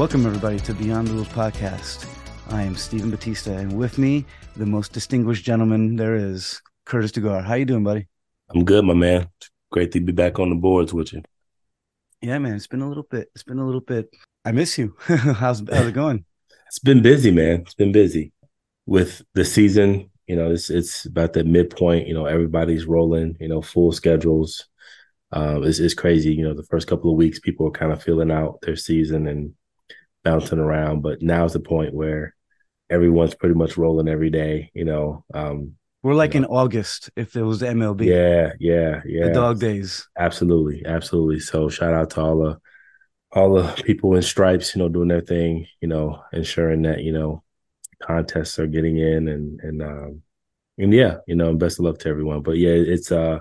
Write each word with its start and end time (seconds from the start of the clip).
Welcome, 0.00 0.24
everybody, 0.24 0.58
to 0.60 0.72
Beyond 0.72 1.08
the 1.08 1.12
Rules 1.12 1.28
podcast. 1.28 2.08
I 2.48 2.62
am 2.62 2.74
Stephen 2.74 3.10
Batista, 3.10 3.52
and 3.52 3.76
with 3.76 3.98
me, 3.98 4.24
the 4.56 4.64
most 4.64 4.94
distinguished 4.94 5.44
gentleman 5.44 5.96
there 5.96 6.16
is, 6.16 6.58
Curtis 6.86 7.12
Dugar. 7.12 7.44
How 7.44 7.52
you 7.52 7.66
doing, 7.66 7.84
buddy? 7.84 8.08
I'm 8.48 8.64
good, 8.64 8.82
my 8.86 8.94
man. 8.94 9.28
Great 9.70 9.92
to 9.92 10.00
be 10.00 10.12
back 10.12 10.38
on 10.38 10.48
the 10.48 10.56
boards 10.56 10.94
with 10.94 11.12
you. 11.12 11.20
Yeah, 12.22 12.38
man. 12.38 12.54
It's 12.54 12.66
been 12.66 12.80
a 12.80 12.88
little 12.88 13.02
bit. 13.10 13.28
It's 13.34 13.42
been 13.42 13.58
a 13.58 13.66
little 13.66 13.82
bit. 13.82 14.08
I 14.42 14.52
miss 14.52 14.78
you. 14.78 14.96
how's 15.02 15.62
how's 15.70 15.86
it 15.86 15.92
going? 15.92 16.24
It's 16.68 16.78
been 16.78 17.02
busy, 17.02 17.30
man. 17.30 17.60
It's 17.60 17.74
been 17.74 17.92
busy 17.92 18.32
with 18.86 19.20
the 19.34 19.44
season. 19.44 20.10
You 20.26 20.36
know, 20.36 20.50
it's 20.50 20.70
it's 20.70 21.04
about 21.04 21.34
the 21.34 21.44
midpoint. 21.44 22.08
You 22.08 22.14
know, 22.14 22.24
everybody's 22.24 22.86
rolling. 22.86 23.36
You 23.38 23.48
know, 23.48 23.60
full 23.60 23.92
schedules. 23.92 24.66
Um, 25.30 25.62
it's, 25.62 25.78
it's 25.78 25.92
crazy. 25.92 26.32
You 26.32 26.44
know, 26.44 26.54
the 26.54 26.62
first 26.62 26.86
couple 26.86 27.10
of 27.10 27.18
weeks, 27.18 27.38
people 27.38 27.66
are 27.66 27.70
kind 27.70 27.92
of 27.92 28.02
filling 28.02 28.30
out 28.30 28.62
their 28.62 28.76
season 28.76 29.28
and 29.28 29.52
bouncing 30.24 30.58
around. 30.58 31.02
But 31.02 31.22
now's 31.22 31.52
the 31.52 31.60
point 31.60 31.94
where 31.94 32.34
everyone's 32.88 33.34
pretty 33.34 33.54
much 33.54 33.76
rolling 33.76 34.08
every 34.08 34.30
day. 34.30 34.70
You 34.74 34.84
know, 34.84 35.24
um, 35.32 35.76
we're 36.02 36.14
like 36.14 36.34
you 36.34 36.40
know. 36.40 36.48
in 36.48 36.52
August 36.52 37.10
if 37.16 37.36
it 37.36 37.42
was 37.42 37.60
the 37.60 37.66
MLB. 37.66 38.06
Yeah, 38.06 38.52
yeah, 38.58 39.02
yeah. 39.04 39.26
The 39.26 39.32
dog 39.34 39.60
days. 39.60 40.08
Absolutely, 40.18 40.84
absolutely. 40.86 41.40
So 41.40 41.68
shout 41.68 41.94
out 41.94 42.10
to 42.10 42.20
all 42.20 42.38
the 42.38 42.60
all 43.32 43.54
the 43.54 43.82
people 43.84 44.16
in 44.16 44.22
stripes, 44.22 44.74
you 44.74 44.80
know, 44.80 44.88
doing 44.88 45.08
their 45.08 45.20
thing, 45.20 45.66
you 45.80 45.88
know, 45.88 46.22
ensuring 46.32 46.82
that 46.82 47.02
you 47.02 47.12
know 47.12 47.42
contests 48.02 48.58
are 48.58 48.66
getting 48.66 48.98
in 48.98 49.28
and 49.28 49.60
and 49.60 49.82
um 49.82 50.22
and 50.78 50.92
yeah, 50.92 51.18
you 51.26 51.36
know, 51.36 51.50
and 51.50 51.58
best 51.58 51.78
of 51.78 51.84
luck 51.84 51.98
to 51.98 52.08
everyone. 52.08 52.42
But 52.42 52.56
yeah, 52.56 52.70
it's 52.70 53.12
uh 53.12 53.40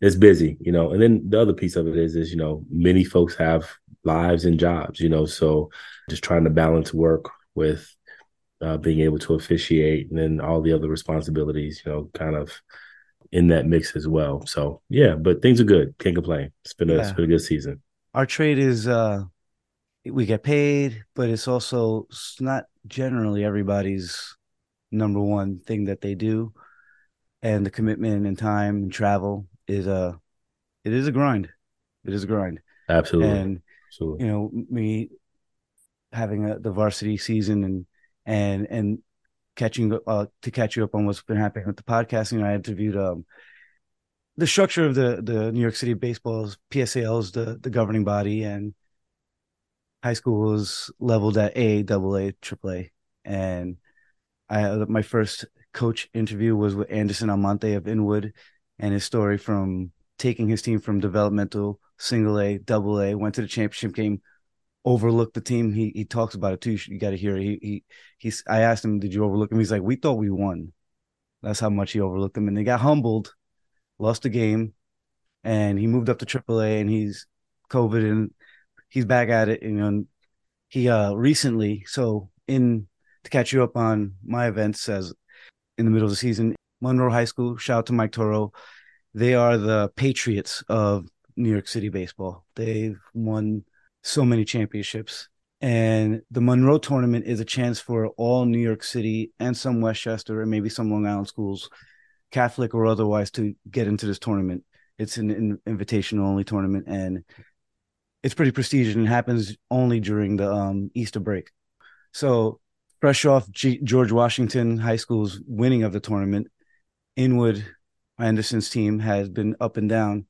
it's 0.00 0.16
busy, 0.16 0.56
you 0.60 0.72
know. 0.72 0.92
And 0.92 1.02
then 1.02 1.28
the 1.28 1.40
other 1.40 1.52
piece 1.52 1.76
of 1.76 1.86
it 1.86 1.96
is 1.96 2.16
is, 2.16 2.30
you 2.30 2.38
know, 2.38 2.64
many 2.70 3.04
folks 3.04 3.36
have 3.36 3.70
lives 4.04 4.44
and 4.44 4.58
jobs, 4.58 4.98
you 4.98 5.08
know, 5.08 5.26
so 5.26 5.70
just 6.08 6.24
trying 6.24 6.44
to 6.44 6.50
balance 6.50 6.92
work 6.92 7.30
with 7.54 7.94
uh, 8.60 8.76
being 8.76 9.00
able 9.00 9.18
to 9.18 9.34
officiate 9.34 10.08
and 10.10 10.18
then 10.18 10.40
all 10.40 10.60
the 10.60 10.72
other 10.72 10.88
responsibilities, 10.88 11.82
you 11.84 11.90
know, 11.90 12.10
kind 12.14 12.36
of 12.36 12.52
in 13.32 13.48
that 13.48 13.66
mix 13.66 13.96
as 13.96 14.06
well. 14.06 14.46
So 14.46 14.82
yeah, 14.88 15.14
but 15.14 15.42
things 15.42 15.60
are 15.60 15.64
good. 15.64 15.94
Can't 15.98 16.14
complain. 16.14 16.52
It's 16.64 16.74
been 16.74 16.90
a, 16.90 16.94
yeah. 16.94 17.00
it's 17.00 17.12
been 17.12 17.24
a 17.24 17.28
good 17.28 17.40
season. 17.40 17.82
Our 18.14 18.26
trade 18.26 18.58
is 18.58 18.86
uh 18.86 19.24
we 20.04 20.26
get 20.26 20.42
paid, 20.42 21.04
but 21.14 21.28
it's 21.28 21.48
also 21.48 22.06
it's 22.10 22.40
not 22.40 22.66
generally 22.86 23.44
everybody's 23.44 24.36
number 24.90 25.20
one 25.20 25.60
thing 25.60 25.84
that 25.84 26.00
they 26.00 26.14
do. 26.14 26.52
And 27.40 27.66
the 27.66 27.70
commitment 27.70 28.26
and 28.26 28.38
time 28.38 28.76
and 28.76 28.92
travel 28.92 29.46
is 29.66 29.86
a 29.86 30.20
it 30.84 30.92
is 30.92 31.06
a 31.06 31.12
grind. 31.12 31.48
It 32.04 32.12
is 32.12 32.24
a 32.24 32.26
grind. 32.26 32.60
Absolutely. 32.88 33.38
And 33.38 33.62
Absolutely. 33.88 34.24
you 34.24 34.32
know, 34.32 34.50
me 34.70 35.10
having 36.12 36.50
a, 36.50 36.58
the 36.58 36.70
varsity 36.70 37.16
season 37.16 37.64
and 37.64 37.86
and 38.26 38.66
and 38.70 38.98
catching 39.56 39.98
uh, 40.06 40.26
to 40.42 40.50
catch 40.50 40.76
you 40.76 40.84
up 40.84 40.94
on 40.94 41.06
what's 41.06 41.22
been 41.22 41.36
happening 41.36 41.66
with 41.66 41.76
the 41.76 41.82
podcasting. 41.82 42.42
I 42.42 42.54
interviewed 42.54 42.96
um, 42.96 43.24
the 44.36 44.46
structure 44.46 44.86
of 44.86 44.94
the 44.94 45.20
the 45.22 45.52
New 45.52 45.60
York 45.60 45.76
City 45.76 45.94
baseball's 45.94 46.58
PSAL 46.70 47.20
is 47.20 47.32
the 47.32 47.58
the 47.60 47.70
governing 47.70 48.04
body, 48.04 48.44
and 48.44 48.74
high 50.02 50.14
school 50.14 50.40
was 50.52 50.90
leveled 50.98 51.38
at 51.38 51.56
A, 51.56 51.82
double 51.82 52.16
A, 52.16 52.32
triple 52.32 52.72
A, 52.72 52.90
and 53.24 53.76
I 54.48 54.68
my 54.88 55.02
first 55.02 55.44
coach 55.72 56.08
interview 56.12 56.54
was 56.54 56.74
with 56.74 56.90
Anderson 56.90 57.30
Almonte 57.30 57.74
of 57.74 57.88
Inwood, 57.88 58.32
and 58.78 58.92
his 58.92 59.04
story 59.04 59.38
from 59.38 59.92
taking 60.18 60.48
his 60.48 60.62
team 60.62 60.78
from 60.78 61.00
developmental 61.00 61.80
single 61.98 62.38
A, 62.38 62.58
double 62.58 63.00
A, 63.00 63.14
went 63.14 63.34
to 63.36 63.42
the 63.42 63.48
championship 63.48 63.94
game, 63.94 64.20
overlooked 64.84 65.34
the 65.34 65.40
team. 65.40 65.72
He 65.72 65.92
he 65.94 66.04
talks 66.04 66.34
about 66.34 66.54
it 66.54 66.60
too. 66.60 66.76
You 66.86 66.98
got 66.98 67.10
to 67.10 67.16
hear 67.16 67.36
it. 67.36 67.42
He 67.42 67.58
he 67.62 67.84
he's. 68.18 68.42
I 68.48 68.60
asked 68.60 68.84
him, 68.84 68.98
"Did 68.98 69.14
you 69.14 69.24
overlook 69.24 69.52
him?" 69.52 69.58
He's 69.58 69.72
like, 69.72 69.82
"We 69.82 69.96
thought 69.96 70.14
we 70.14 70.30
won." 70.30 70.72
That's 71.42 71.60
how 71.60 71.70
much 71.70 71.92
he 71.92 72.00
overlooked 72.00 72.34
them, 72.34 72.48
and 72.48 72.56
they 72.56 72.64
got 72.64 72.80
humbled, 72.80 73.34
lost 73.98 74.22
the 74.22 74.28
game, 74.28 74.74
and 75.44 75.78
he 75.78 75.86
moved 75.86 76.08
up 76.08 76.18
to 76.20 76.26
AAA, 76.26 76.80
and 76.80 76.90
he's 76.90 77.26
COVID, 77.70 78.08
and 78.08 78.30
he's 78.88 79.04
back 79.04 79.28
at 79.28 79.48
it. 79.48 79.62
You 79.62 79.70
know, 79.72 80.04
he 80.68 80.88
uh 80.88 81.14
recently, 81.14 81.84
so 81.86 82.30
in 82.48 82.88
to 83.24 83.30
catch 83.30 83.52
you 83.52 83.62
up 83.62 83.76
on 83.76 84.14
my 84.24 84.48
events 84.48 84.88
as 84.88 85.12
in 85.78 85.84
the 85.84 85.90
middle 85.90 86.06
of 86.06 86.10
the 86.10 86.16
season, 86.16 86.54
Monroe 86.80 87.10
High 87.10 87.24
School. 87.24 87.56
Shout 87.56 87.78
out 87.78 87.86
to 87.86 87.92
Mike 87.92 88.12
Turo. 88.12 88.52
They 89.14 89.34
are 89.34 89.58
the 89.58 89.90
Patriots 89.96 90.62
of 90.68 91.06
New 91.36 91.50
York 91.50 91.68
City 91.68 91.88
baseball. 91.88 92.44
They've 92.56 92.98
won 93.14 93.64
so 94.02 94.24
many 94.24 94.44
championships. 94.44 95.28
And 95.60 96.22
the 96.30 96.40
Monroe 96.40 96.78
tournament 96.78 97.24
is 97.26 97.38
a 97.38 97.44
chance 97.44 97.78
for 97.78 98.08
all 98.08 98.44
New 98.44 98.58
York 98.58 98.82
City 98.82 99.32
and 99.38 99.56
some 99.56 99.80
Westchester 99.80 100.42
and 100.42 100.50
maybe 100.50 100.68
some 100.68 100.90
Long 100.90 101.06
Island 101.06 101.28
schools, 101.28 101.70
Catholic 102.32 102.74
or 102.74 102.86
otherwise, 102.86 103.30
to 103.32 103.54
get 103.70 103.86
into 103.86 104.06
this 104.06 104.18
tournament. 104.18 104.64
It's 104.98 105.18
an, 105.18 105.30
an 105.30 105.58
invitation 105.66 106.18
only 106.18 106.42
tournament 106.42 106.86
and 106.88 107.24
it's 108.22 108.34
pretty 108.34 108.50
prestigious 108.50 108.94
and 108.94 109.08
happens 109.08 109.56
only 109.70 110.00
during 110.00 110.36
the 110.36 110.52
um, 110.52 110.90
Easter 110.94 111.20
break. 111.20 111.50
So, 112.12 112.60
fresh 113.00 113.24
off 113.24 113.50
G- 113.50 113.80
George 113.82 114.12
Washington 114.12 114.78
High 114.78 114.96
School's 114.96 115.40
winning 115.46 115.82
of 115.82 115.92
the 115.92 116.00
tournament, 116.00 116.48
Inwood 117.16 117.64
Anderson's 118.18 118.70
team 118.70 119.00
has 119.00 119.28
been 119.28 119.56
up 119.60 119.76
and 119.76 119.88
down. 119.88 120.26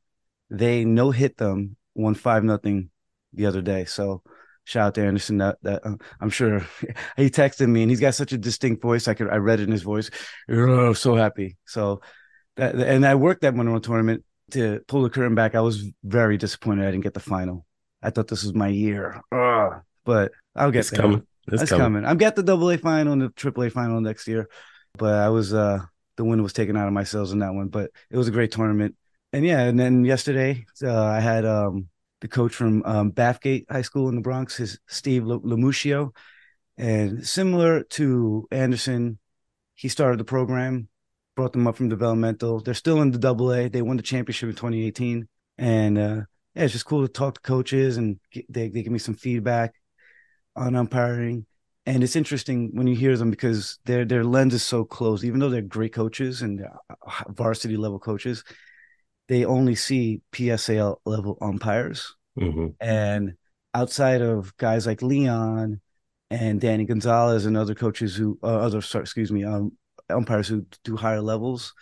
They 0.48 0.84
no 0.84 1.10
hit 1.10 1.36
them, 1.36 1.76
won 1.94 2.14
five 2.14 2.44
nothing 2.44 2.90
the 3.32 3.46
other 3.46 3.62
day. 3.62 3.84
So 3.84 4.22
shout 4.64 4.88
out 4.88 4.94
to 4.94 5.04
Anderson. 5.04 5.38
That, 5.38 5.58
that 5.62 5.86
uh, 5.86 5.96
I'm 6.20 6.30
sure 6.30 6.66
he 7.16 7.30
texted 7.30 7.68
me, 7.68 7.82
and 7.82 7.90
he's 7.90 8.00
got 8.00 8.14
such 8.14 8.32
a 8.32 8.38
distinct 8.38 8.82
voice. 8.82 9.08
I 9.08 9.14
could 9.14 9.28
I 9.30 9.36
read 9.36 9.60
it 9.60 9.64
in 9.64 9.72
his 9.72 9.82
voice. 9.82 10.10
Oh, 10.50 10.92
so 10.92 11.14
happy. 11.14 11.56
So 11.66 12.00
that 12.56 12.74
and 12.74 13.06
I 13.06 13.14
worked 13.14 13.42
that 13.42 13.54
Monroe 13.54 13.78
tournament 13.78 14.24
to 14.52 14.80
pull 14.86 15.02
the 15.02 15.10
curtain 15.10 15.34
back. 15.34 15.54
I 15.54 15.60
was 15.60 15.84
very 16.04 16.36
disappointed 16.36 16.86
I 16.86 16.90
didn't 16.90 17.04
get 17.04 17.14
the 17.14 17.20
final. 17.20 17.66
I 18.02 18.10
thought 18.10 18.28
this 18.28 18.42
was 18.42 18.54
my 18.54 18.68
year. 18.68 19.20
Ugh. 19.32 19.80
But 20.04 20.32
I'll 20.54 20.70
get 20.70 20.80
it's 20.80 20.90
there. 20.90 21.00
coming. 21.00 21.26
It's 21.48 21.60
That's 21.60 21.70
coming. 21.70 21.84
coming. 21.84 22.04
I'm 22.04 22.18
get 22.18 22.36
the 22.36 22.42
double 22.42 22.70
A 22.70 22.78
final 22.78 23.12
and 23.12 23.22
the 23.22 23.28
triple 23.30 23.62
A 23.64 23.70
final 23.70 24.00
next 24.00 24.28
year. 24.28 24.48
But 24.98 25.14
I 25.14 25.28
was 25.30 25.54
uh 25.54 25.80
the 26.16 26.24
wind 26.24 26.42
was 26.42 26.52
taken 26.52 26.76
out 26.76 26.86
of 26.86 26.92
my 26.92 27.04
sails 27.04 27.32
in 27.32 27.38
that 27.40 27.54
one. 27.54 27.68
But 27.68 27.90
it 28.10 28.16
was 28.16 28.28
a 28.28 28.32
great 28.32 28.52
tournament. 28.52 28.96
And 29.32 29.46
yeah, 29.46 29.60
and 29.60 29.78
then 29.78 30.04
yesterday 30.04 30.66
uh, 30.82 31.04
I 31.04 31.20
had 31.20 31.46
um 31.46 31.88
the 32.22 32.28
coach 32.28 32.54
from 32.54 32.84
um, 32.84 33.10
Bathgate 33.10 33.64
High 33.68 33.82
School 33.82 34.08
in 34.08 34.14
the 34.14 34.20
Bronx, 34.20 34.60
is 34.60 34.78
Steve 34.86 35.24
Lamuccio. 35.24 36.14
And 36.78 37.26
similar 37.26 37.82
to 37.82 38.46
Anderson, 38.52 39.18
he 39.74 39.88
started 39.88 40.20
the 40.20 40.24
program, 40.24 40.88
brought 41.34 41.52
them 41.52 41.66
up 41.66 41.76
from 41.76 41.88
developmental. 41.88 42.60
They're 42.60 42.74
still 42.74 43.02
in 43.02 43.10
the 43.10 43.18
double 43.18 43.52
A. 43.52 43.68
They 43.68 43.82
won 43.82 43.96
the 43.96 44.04
championship 44.04 44.48
in 44.48 44.54
2018. 44.54 45.28
And 45.58 45.98
uh, 45.98 46.20
yeah, 46.54 46.62
it's 46.62 46.72
just 46.72 46.86
cool 46.86 47.02
to 47.02 47.12
talk 47.12 47.34
to 47.34 47.40
coaches 47.40 47.96
and 47.96 48.20
get, 48.30 48.50
they, 48.50 48.68
they 48.68 48.82
give 48.82 48.92
me 48.92 49.00
some 49.00 49.14
feedback 49.14 49.74
on 50.54 50.76
umpiring. 50.76 51.44
And 51.86 52.04
it's 52.04 52.14
interesting 52.14 52.70
when 52.72 52.86
you 52.86 52.94
hear 52.94 53.16
them 53.16 53.30
because 53.30 53.80
their 53.84 54.04
their 54.04 54.22
lens 54.22 54.54
is 54.54 54.62
so 54.62 54.84
close, 54.84 55.24
even 55.24 55.40
though 55.40 55.50
they're 55.50 55.60
great 55.60 55.92
coaches 55.92 56.42
and 56.42 56.62
uh, 56.62 57.24
varsity 57.30 57.76
level 57.76 57.98
coaches, 57.98 58.44
they 59.32 59.46
only 59.46 59.74
see 59.74 60.20
PSAL 60.32 60.96
level 61.06 61.38
umpires. 61.40 62.14
Mm-hmm. 62.38 62.66
And 62.82 63.32
outside 63.72 64.20
of 64.20 64.54
guys 64.58 64.86
like 64.86 65.00
Leon 65.00 65.80
and 66.30 66.60
Danny 66.60 66.84
Gonzalez 66.84 67.46
and 67.46 67.56
other 67.56 67.74
coaches 67.74 68.14
who, 68.14 68.38
uh, 68.42 68.58
other, 68.58 68.82
sorry, 68.82 69.04
excuse 69.04 69.32
me, 69.32 69.42
um, 69.42 69.72
umpires 70.10 70.48
who 70.48 70.66
do 70.84 70.96
higher 70.96 71.22
levels, 71.22 71.72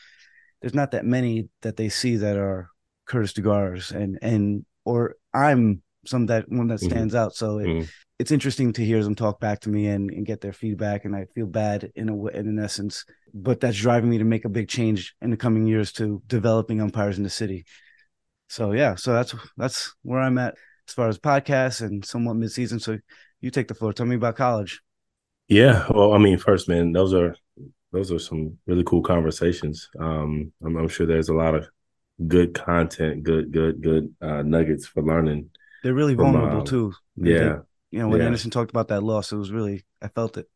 there's 0.60 0.74
not 0.74 0.92
that 0.92 1.04
many 1.04 1.48
that 1.62 1.76
they 1.76 1.88
see 1.88 2.14
that 2.18 2.36
are 2.36 2.70
Curtis 3.06 3.32
DeGars 3.32 3.90
and, 3.90 4.16
and, 4.22 4.64
or 4.84 5.16
I'm 5.34 5.82
some 6.06 6.26
that 6.26 6.48
one 6.48 6.68
that 6.68 6.78
mm-hmm. 6.78 6.88
stands 6.88 7.14
mm-hmm. 7.14 7.24
out. 7.24 7.34
So 7.34 7.58
it, 7.58 7.66
mm-hmm. 7.66 7.84
It's 8.20 8.30
interesting 8.30 8.72
to 8.74 8.84
hear 8.84 9.02
them 9.02 9.14
talk 9.14 9.40
back 9.40 9.60
to 9.60 9.70
me 9.70 9.88
and, 9.88 10.10
and 10.10 10.26
get 10.26 10.40
their 10.40 10.52
feedback. 10.52 11.04
And 11.04 11.16
I 11.16 11.26
feel 11.34 11.46
bad 11.46 11.90
in 11.94 12.08
a, 12.08 12.26
in 12.26 12.46
an 12.46 12.58
essence 12.58 13.04
but 13.34 13.60
that's 13.60 13.78
driving 13.78 14.10
me 14.10 14.18
to 14.18 14.24
make 14.24 14.44
a 14.44 14.48
big 14.48 14.68
change 14.68 15.14
in 15.20 15.30
the 15.30 15.36
coming 15.36 15.66
years 15.66 15.92
to 15.92 16.22
developing 16.26 16.80
umpires 16.80 17.18
in 17.18 17.24
the 17.24 17.30
city. 17.30 17.64
So 18.48 18.72
yeah, 18.72 18.96
so 18.96 19.12
that's 19.12 19.34
that's 19.56 19.94
where 20.02 20.20
I'm 20.20 20.38
at 20.38 20.54
as 20.88 20.94
far 20.94 21.08
as 21.08 21.18
podcasts 21.18 21.82
and 21.82 22.04
somewhat 22.04 22.36
midseason. 22.36 22.80
So 22.80 22.98
you 23.40 23.50
take 23.50 23.68
the 23.68 23.74
floor. 23.74 23.92
Tell 23.92 24.06
me 24.06 24.16
about 24.16 24.36
college. 24.36 24.80
Yeah, 25.48 25.86
well, 25.90 26.12
I 26.12 26.18
mean, 26.18 26.38
first, 26.38 26.68
man, 26.68 26.92
those 26.92 27.14
are 27.14 27.36
those 27.92 28.12
are 28.12 28.18
some 28.18 28.58
really 28.66 28.84
cool 28.84 29.02
conversations. 29.02 29.88
Um, 29.98 30.52
I'm, 30.64 30.76
I'm 30.76 30.88
sure 30.88 31.06
there's 31.06 31.28
a 31.28 31.34
lot 31.34 31.54
of 31.54 31.68
good 32.26 32.54
content, 32.54 33.22
good, 33.22 33.52
good, 33.52 33.80
good 33.80 34.14
uh, 34.20 34.42
nuggets 34.42 34.86
for 34.86 35.02
learning. 35.02 35.50
They're 35.82 35.94
really 35.94 36.14
from, 36.14 36.32
vulnerable 36.32 36.60
um, 36.60 36.66
too. 36.66 36.92
Yeah, 37.16 37.58
you 37.90 37.98
know, 37.98 38.08
when 38.08 38.20
yeah. 38.20 38.26
Anderson 38.26 38.50
talked 38.50 38.70
about 38.70 38.88
that 38.88 39.02
loss, 39.02 39.32
it 39.32 39.36
was 39.36 39.50
really 39.50 39.84
I 40.00 40.08
felt 40.08 40.36
it. 40.36 40.48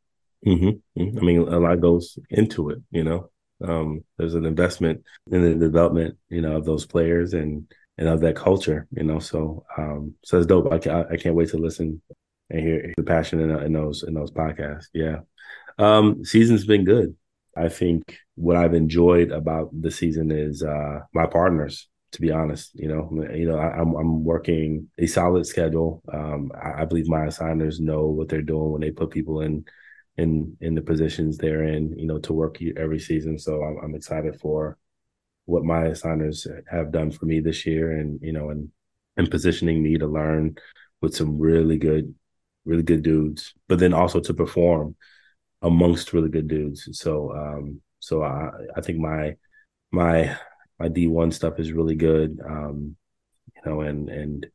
Mm-hmm. 0.47 1.01
mm-hmm. 1.01 1.19
I 1.19 1.21
mean, 1.21 1.41
a 1.41 1.59
lot 1.59 1.81
goes 1.81 2.19
into 2.31 2.71
it. 2.71 2.79
You 2.91 3.05
know, 3.05 3.31
um, 3.63 4.05
there's 4.19 4.35
an 4.35 4.47
investment 4.47 5.03
in 5.31 5.43
the 5.43 5.55
development, 5.55 6.17
you 6.29 6.41
know, 6.41 6.57
of 6.57 6.65
those 6.65 6.87
players 6.87 7.35
and 7.35 7.67
and 7.99 8.09
of 8.09 8.21
that 8.21 8.37
culture. 8.37 8.87
You 8.91 9.05
know, 9.05 9.19
so 9.19 9.65
um, 9.77 10.15
so 10.25 10.39
it's 10.39 10.47
dope. 10.47 10.73
I, 10.73 10.79
can't, 10.79 11.11
I 11.11 11.17
can't 11.17 11.35
wait 11.35 11.51
to 11.51 11.59
listen 11.59 12.03
and 12.51 12.61
hear 12.61 12.93
the 12.97 13.03
passion 13.03 13.41
in, 13.41 13.51
in 13.51 13.73
those 13.73 14.03
in 14.03 14.15
those 14.15 14.31
podcasts. 14.31 14.87
Yeah, 14.93 15.21
um, 15.79 16.25
season's 16.25 16.67
been 16.67 16.85
good. 16.85 17.17
I 17.57 17.69
think 17.69 18.19
what 18.35 18.57
I've 18.57 18.75
enjoyed 18.75 19.31
about 19.31 19.71
the 19.73 19.91
season 19.91 20.31
is 20.31 20.63
uh, 20.63 21.01
my 21.13 21.27
partners. 21.27 21.89
To 22.15 22.21
be 22.21 22.31
honest, 22.31 22.71
you 22.75 22.89
know, 22.89 23.11
you 23.35 23.47
know, 23.47 23.59
I, 23.59 23.81
am 23.81 23.89
I'm, 23.91 23.95
I'm 23.97 24.25
working 24.25 24.89
a 24.99 25.07
solid 25.07 25.47
schedule. 25.47 26.01
Um, 26.13 26.53
I, 26.55 26.83
I, 26.83 26.85
believe 26.85 27.09
my 27.09 27.27
assigners 27.27 27.81
know 27.81 28.07
what 28.07 28.29
they're 28.29 28.41
doing 28.41 28.71
when 28.71 28.81
they 28.81 28.93
put 28.93 29.11
people 29.11 29.41
in 29.41 29.65
in 30.17 30.57
in 30.61 30.77
the 30.77 30.81
positions 30.81 31.37
they're 31.37 31.65
in. 31.65 31.99
You 31.99 32.07
know, 32.07 32.19
to 32.21 32.33
work 32.33 32.59
every 32.77 33.01
season. 33.01 33.39
So 33.39 33.63
I'm, 33.63 33.79
I'm 33.83 33.95
excited 33.97 34.41
for 34.41 34.79
what 35.47 35.65
my 35.65 35.87
assigners 35.87 36.47
have 36.71 36.93
done 36.93 37.11
for 37.11 37.27
me 37.27 37.41
this 37.41 37.67
year, 37.67 37.91
and 37.91 38.21
you 38.23 38.33
know, 38.33 38.51
and 38.51 38.71
and 39.17 39.31
positioning 39.31 39.83
me 39.83 39.99
to 39.99 40.07
learn 40.07 40.57
with 41.01 41.17
some 41.17 41.39
really 41.39 41.79
good, 41.79 42.15
really 42.65 42.83
good 42.83 43.03
dudes, 43.03 43.55
but 43.69 43.79
then 43.79 43.93
also 43.93 44.21
to 44.21 44.35
perform 44.35 44.97
amongst 45.63 46.13
really 46.13 46.31
good 46.31 46.47
dudes. 46.47 46.89
So 46.93 47.33
um, 47.33 47.81
so 47.99 48.23
I 48.23 48.51
I 48.77 48.81
think 48.83 48.99
my 48.99 49.35
my 49.91 50.37
my 50.85 50.89
D 50.89 51.07
one 51.07 51.33
stuff 51.33 51.59
is 51.59 51.73
really 51.73 51.95
good. 51.95 52.41
Um, 52.47 52.97
you 53.57 53.63
know, 53.65 53.81
and 53.81 54.11
and 54.11 54.47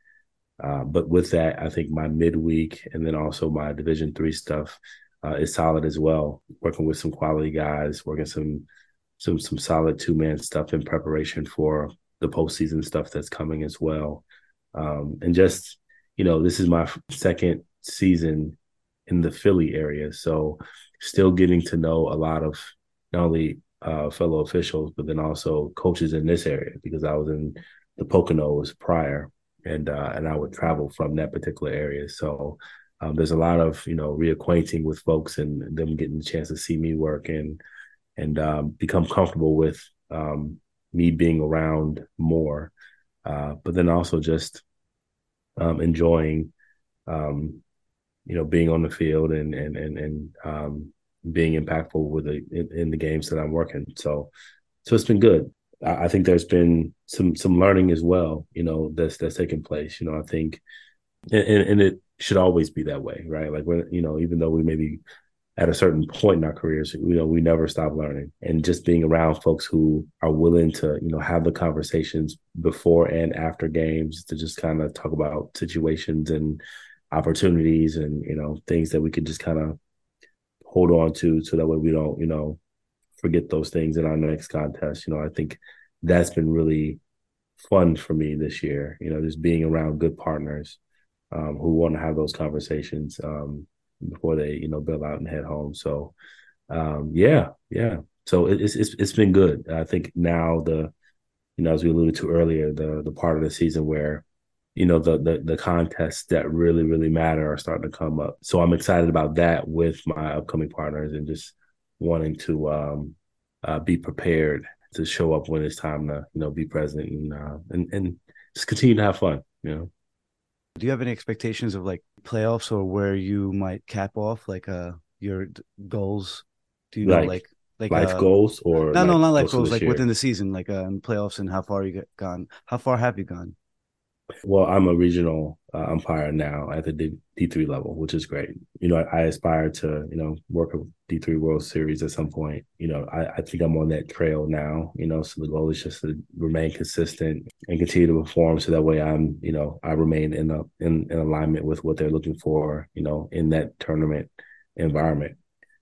uh, 0.64 0.84
but 0.84 1.10
with 1.10 1.32
that, 1.32 1.60
I 1.60 1.70
think 1.70 1.90
my 1.90 2.08
midweek 2.08 2.88
and 2.94 3.04
then 3.06 3.16
also 3.16 3.50
my 3.50 3.74
Division 3.74 4.14
three 4.14 4.32
stuff 4.32 4.80
uh, 5.26 5.36
is 5.36 5.56
solid 5.56 5.86
as 5.86 5.98
well. 5.98 6.44
Working 6.62 6.86
with 6.86 7.00
some 7.00 7.12
quality 7.12 7.50
guys, 7.50 8.06
working 8.06 8.28
some 8.28 8.68
some 9.18 9.40
some 9.40 9.58
solid 9.58 9.98
two 9.98 10.14
man 10.14 10.38
stuff 10.38 10.72
in 10.72 10.84
preparation 10.84 11.48
for 11.48 11.90
the 12.20 12.30
postseason 12.30 12.86
stuff 12.86 13.10
that's 13.10 13.30
coming 13.30 13.64
as 13.64 13.82
well. 13.82 14.24
Um, 14.76 15.18
and 15.24 15.34
just 15.34 15.80
you 16.16 16.26
know, 16.26 16.44
this 16.44 16.60
is 16.60 16.68
my 16.68 16.88
second 17.10 17.64
season 17.82 18.56
in 19.08 19.22
the 19.22 19.32
Philly 19.32 19.74
area, 19.74 20.14
so 20.14 20.60
still 21.02 21.32
getting 21.32 21.62
to 21.64 21.78
know 21.78 22.08
a 22.08 22.18
lot 22.28 22.44
of 22.44 22.64
not 23.14 23.24
only 23.24 23.62
uh, 23.82 24.10
fellow 24.10 24.40
officials, 24.40 24.92
but 24.96 25.06
then 25.06 25.20
also 25.20 25.70
coaches 25.76 26.14
in 26.14 26.26
this 26.26 26.46
area 26.46 26.76
because 26.84 27.04
I 27.04 27.14
was 27.14 27.30
in 27.30 27.56
the 27.98 28.06
Poconos 28.06 28.78
prior, 28.78 29.32
and 29.66 29.90
uh, 29.90 30.12
and 30.16 30.28
I 30.28 30.36
would 30.36 30.54
travel 30.54 30.90
from 30.90 31.16
that 31.16 31.34
particular 31.34 31.72
area. 31.72 32.10
So 32.10 32.58
um, 33.02 33.16
there's 33.16 33.32
a 33.32 33.38
lot 33.38 33.60
of 33.60 33.86
you 33.88 33.96
know 33.96 34.16
reacquainting 34.16 34.84
with 34.84 35.00
folks 35.00 35.38
and 35.38 35.78
them 35.78 35.96
getting 35.96 36.18
the 36.18 36.24
chance 36.24 36.50
to 36.50 36.58
see 36.58 36.78
me 36.78 36.94
work 36.96 37.30
and 37.30 37.62
and 38.18 38.38
um, 38.40 38.70
become 38.70 39.06
comfortable 39.06 39.56
with 39.56 39.82
um, 40.12 40.60
me 40.92 41.12
being 41.12 41.40
around 41.40 42.06
more, 42.18 42.72
uh, 43.26 43.56
but 43.64 43.74
then 43.74 43.88
also 43.88 44.20
just 44.20 44.64
um, 45.60 45.80
enjoying 45.82 46.52
um, 47.08 47.62
you 48.26 48.36
know 48.36 48.46
being 48.46 48.70
on 48.70 48.84
the 48.84 48.90
field 48.90 49.32
and 49.32 49.54
and 49.54 49.78
and 49.78 49.98
and 49.98 50.36
um, 50.44 50.94
being 51.30 51.54
impactful 51.62 52.10
with 52.10 52.26
the 52.26 52.42
in, 52.52 52.70
in, 52.74 52.90
the 52.92 52.98
games 52.98 53.30
that 53.30 53.40
I'm 53.40 53.52
working. 53.52 53.86
So 53.98 54.30
so 54.84 54.96
it's 54.96 55.04
been 55.04 55.20
good. 55.20 55.52
I, 55.86 56.06
I, 56.06 56.08
think 56.08 56.26
there's 56.26 56.46
been 56.46 56.94
some 57.06 57.36
some 57.36 57.60
learning 57.60 57.92
as 57.92 58.02
well. 58.02 58.48
You 58.54 58.64
know 58.64 58.92
that's 58.94 59.18
that's 59.18 59.36
taking 59.36 59.64
place. 59.64 60.00
You 60.00 60.10
know 60.10 60.18
I 60.18 60.24
think 60.24 60.62
and, 61.32 61.42
and 61.42 61.82
it 61.82 62.02
should 62.20 62.38
always 62.38 62.70
be 62.70 62.84
that 62.84 63.04
way, 63.04 63.26
right? 63.28 63.52
Like 63.52 63.64
when 63.64 63.88
you 63.92 64.02
know 64.02 64.20
even 64.20 64.40
though 64.40 64.50
we 64.50 64.64
maybe 64.64 65.00
at 65.60 65.68
a 65.68 65.74
certain 65.74 66.08
point 66.08 66.38
in 66.38 66.46
our 66.46 66.54
careers, 66.54 66.94
you 66.94 67.16
know, 67.16 67.26
we 67.26 67.42
never 67.42 67.68
stop 67.68 67.92
learning 67.94 68.32
and 68.42 68.64
just 68.64 68.86
being 68.86 69.04
around 69.04 69.36
folks 69.36 69.66
who 69.66 70.08
are 70.22 70.32
willing 70.32 70.72
to, 70.72 70.98
you 71.02 71.10
know, 71.10 71.20
have 71.20 71.44
the 71.44 71.52
conversations 71.52 72.38
before 72.62 73.08
and 73.08 73.36
after 73.36 73.68
games 73.68 74.24
to 74.24 74.38
just 74.38 74.56
kind 74.56 74.82
of 74.82 74.94
talk 74.94 75.12
about 75.12 75.50
situations 75.58 76.32
and 76.32 76.62
opportunities 77.12 77.98
and, 77.98 78.24
you 78.24 78.38
know, 78.38 78.58
things 78.68 78.92
that 78.92 79.02
we 79.02 79.12
could 79.12 79.28
just 79.28 79.42
kind 79.42 79.60
of 79.60 79.78
hold 80.70 80.92
on 80.92 81.14
to 81.14 81.44
so 81.44 81.58
that 81.58 81.68
way 81.68 81.78
we 81.78 81.92
don't, 81.92 82.20
you 82.20 82.28
know, 82.28 82.60
forget 83.18 83.50
those 83.50 83.70
things 83.70 83.98
in 83.98 84.06
our 84.06 84.18
next 84.18 84.48
contest. 84.48 85.08
You 85.08 85.14
know, 85.14 85.24
I 85.24 85.30
think 85.30 85.58
that's 86.04 86.30
been 86.30 86.50
really 86.50 87.00
fun 87.70 87.96
for 87.96 88.14
me 88.14 88.36
this 88.36 88.64
year, 88.64 88.98
you 89.02 89.10
know, 89.10 89.22
just 89.22 89.42
being 89.42 89.64
around 89.64 90.00
good 90.00 90.18
partners 90.18 90.78
um, 91.32 91.58
who 91.58 91.74
want 91.74 91.96
to 91.96 92.00
have 92.00 92.16
those 92.16 92.34
conversations. 92.34 93.20
Um, 93.24 93.68
before 94.08 94.36
they 94.36 94.54
you 94.54 94.68
know 94.68 94.80
bail 94.80 95.04
out 95.04 95.20
and 95.20 95.28
head 95.28 95.44
home. 95.44 95.74
So 95.74 96.14
um, 96.70 97.12
yeah, 97.14 97.50
yeah. 97.70 97.98
So 98.26 98.48
it's 98.48 98.76
it's 98.76 98.96
it's 98.98 99.14
been 99.14 99.32
good. 99.32 99.68
I 99.70 99.84
think 99.84 100.12
now 100.16 100.62
the 100.62 100.94
you 101.58 101.64
know 101.64 101.74
as 101.74 101.84
we 101.84 101.90
alluded 101.90 102.16
to 102.16 102.30
earlier 102.30 102.72
the 102.72 103.02
the 103.04 103.12
part 103.12 103.38
of 103.38 103.44
the 103.44 103.50
season 103.50 103.86
where 103.86 104.24
you 104.80 104.86
know 104.86 104.98
the 104.98 105.18
the 105.18 105.42
the 105.44 105.58
contests 105.58 106.24
that 106.28 106.50
really 106.50 106.84
really 106.84 107.10
matter 107.10 107.52
are 107.52 107.58
starting 107.58 107.92
to 107.92 107.98
come 107.98 108.18
up. 108.18 108.38
So 108.42 108.62
I'm 108.62 108.72
excited 108.72 109.10
about 109.10 109.36
that 109.36 109.68
with 109.68 110.02
my 110.08 110.36
upcoming 110.36 110.70
partners 110.70 111.12
and 111.12 111.28
just 111.28 111.54
wanting 112.00 112.38
to 112.38 112.72
um, 112.72 113.16
uh, 113.62 113.80
be 113.80 113.98
prepared 113.98 114.66
to 114.94 115.04
show 115.04 115.34
up 115.34 115.50
when 115.50 115.66
it's 115.66 115.76
time 115.76 116.08
to 116.08 116.26
you 116.34 116.40
know 116.40 116.50
be 116.50 116.64
present 116.64 117.10
and 117.10 117.34
uh, 117.34 117.58
and 117.72 117.94
and 117.94 118.16
just 118.56 118.68
continue 118.68 118.96
to 118.96 119.04
have 119.04 119.18
fun. 119.18 119.42
You 119.64 119.76
know. 119.76 119.92
Do 120.78 120.86
you 120.86 120.92
have 120.92 121.02
any 121.02 121.12
expectations 121.12 121.76
of 121.76 121.84
like 121.84 122.02
playoffs 122.24 122.72
or 122.72 122.86
where 122.86 123.16
you 123.16 123.52
might 123.52 123.86
cap 123.86 124.12
off 124.16 124.48
like 124.48 124.70
uh 124.70 124.94
your 125.20 125.48
goals? 125.90 126.46
Do 126.94 127.02
you 127.02 127.06
know 127.06 127.22
like 127.24 127.50
like 127.80 127.92
life 127.92 128.16
uh, 128.16 128.18
goals 128.18 128.62
or 128.64 128.94
no, 128.94 129.02
like 129.02 129.08
no, 129.08 129.18
not 129.18 129.32
life 129.32 129.52
goals, 129.52 129.72
like 129.72 129.82
year? 129.82 129.90
within 129.90 130.08
the 130.08 130.16
season, 130.16 130.54
like 130.54 130.70
uh, 130.70 130.86
in 130.86 131.02
playoffs 131.02 131.40
and 131.40 131.50
how 131.50 131.64
far 131.64 131.84
you 131.84 131.92
get 131.92 132.08
gone? 132.16 132.48
How 132.66 132.78
far 132.78 132.96
have 132.96 133.18
you 133.18 133.26
gone? 133.26 133.58
Well, 134.44 134.66
I'm 134.66 134.88
a 134.88 134.96
regional 134.96 135.60
uh, 135.74 135.86
umpire 135.90 136.32
now 136.32 136.72
at 136.72 136.86
the 136.86 136.94
D 136.94 137.48
three 137.48 137.66
level, 137.66 137.96
which 137.96 138.14
is 138.14 138.26
great. 138.26 138.50
You 138.80 138.90
know, 138.90 138.98
I, 138.98 139.20
I, 139.20 139.22
aspire 139.24 139.70
to 139.70 140.06
you 140.10 140.18
know 140.18 140.36
work 140.50 140.74
a 140.74 140.80
D 141.08 141.20
three 141.20 141.38
World 141.38 141.64
Series 141.64 142.04
at 142.04 142.12
some 142.12 142.30
point. 142.30 142.66
You 142.78 142.88
know, 142.90 143.08
I, 143.12 143.28
I, 143.28 143.42
think 143.42 143.64
I'm 143.64 143.78
on 143.78 143.90
that 143.90 144.10
trail 144.10 144.48
now. 144.48 144.94
You 144.96 145.08
know, 145.08 145.22
so 145.22 145.42
the 145.42 145.48
goal 145.48 145.70
is 145.70 145.84
just 145.84 146.02
to 146.02 146.16
remain 146.38 146.72
consistent 146.72 147.48
and 147.68 147.80
continue 147.80 148.08
to 148.08 148.24
perform, 148.24 148.60
so 148.60 148.72
that 148.72 148.82
way 148.82 149.02
I'm 149.02 149.38
you 149.42 149.52
know 149.52 149.80
I 149.84 149.92
remain 149.92 150.34
in 150.34 150.52
a 150.52 150.62
in, 150.80 151.08
in 151.10 151.18
alignment 151.18 151.66
with 151.66 151.84
what 151.84 151.98
they're 151.98 152.10
looking 152.12 152.38
for. 152.38 152.88
You 152.94 153.04
know, 153.04 153.30
in 153.32 153.50
that 153.50 153.80
tournament 153.80 154.30
environment. 154.76 155.38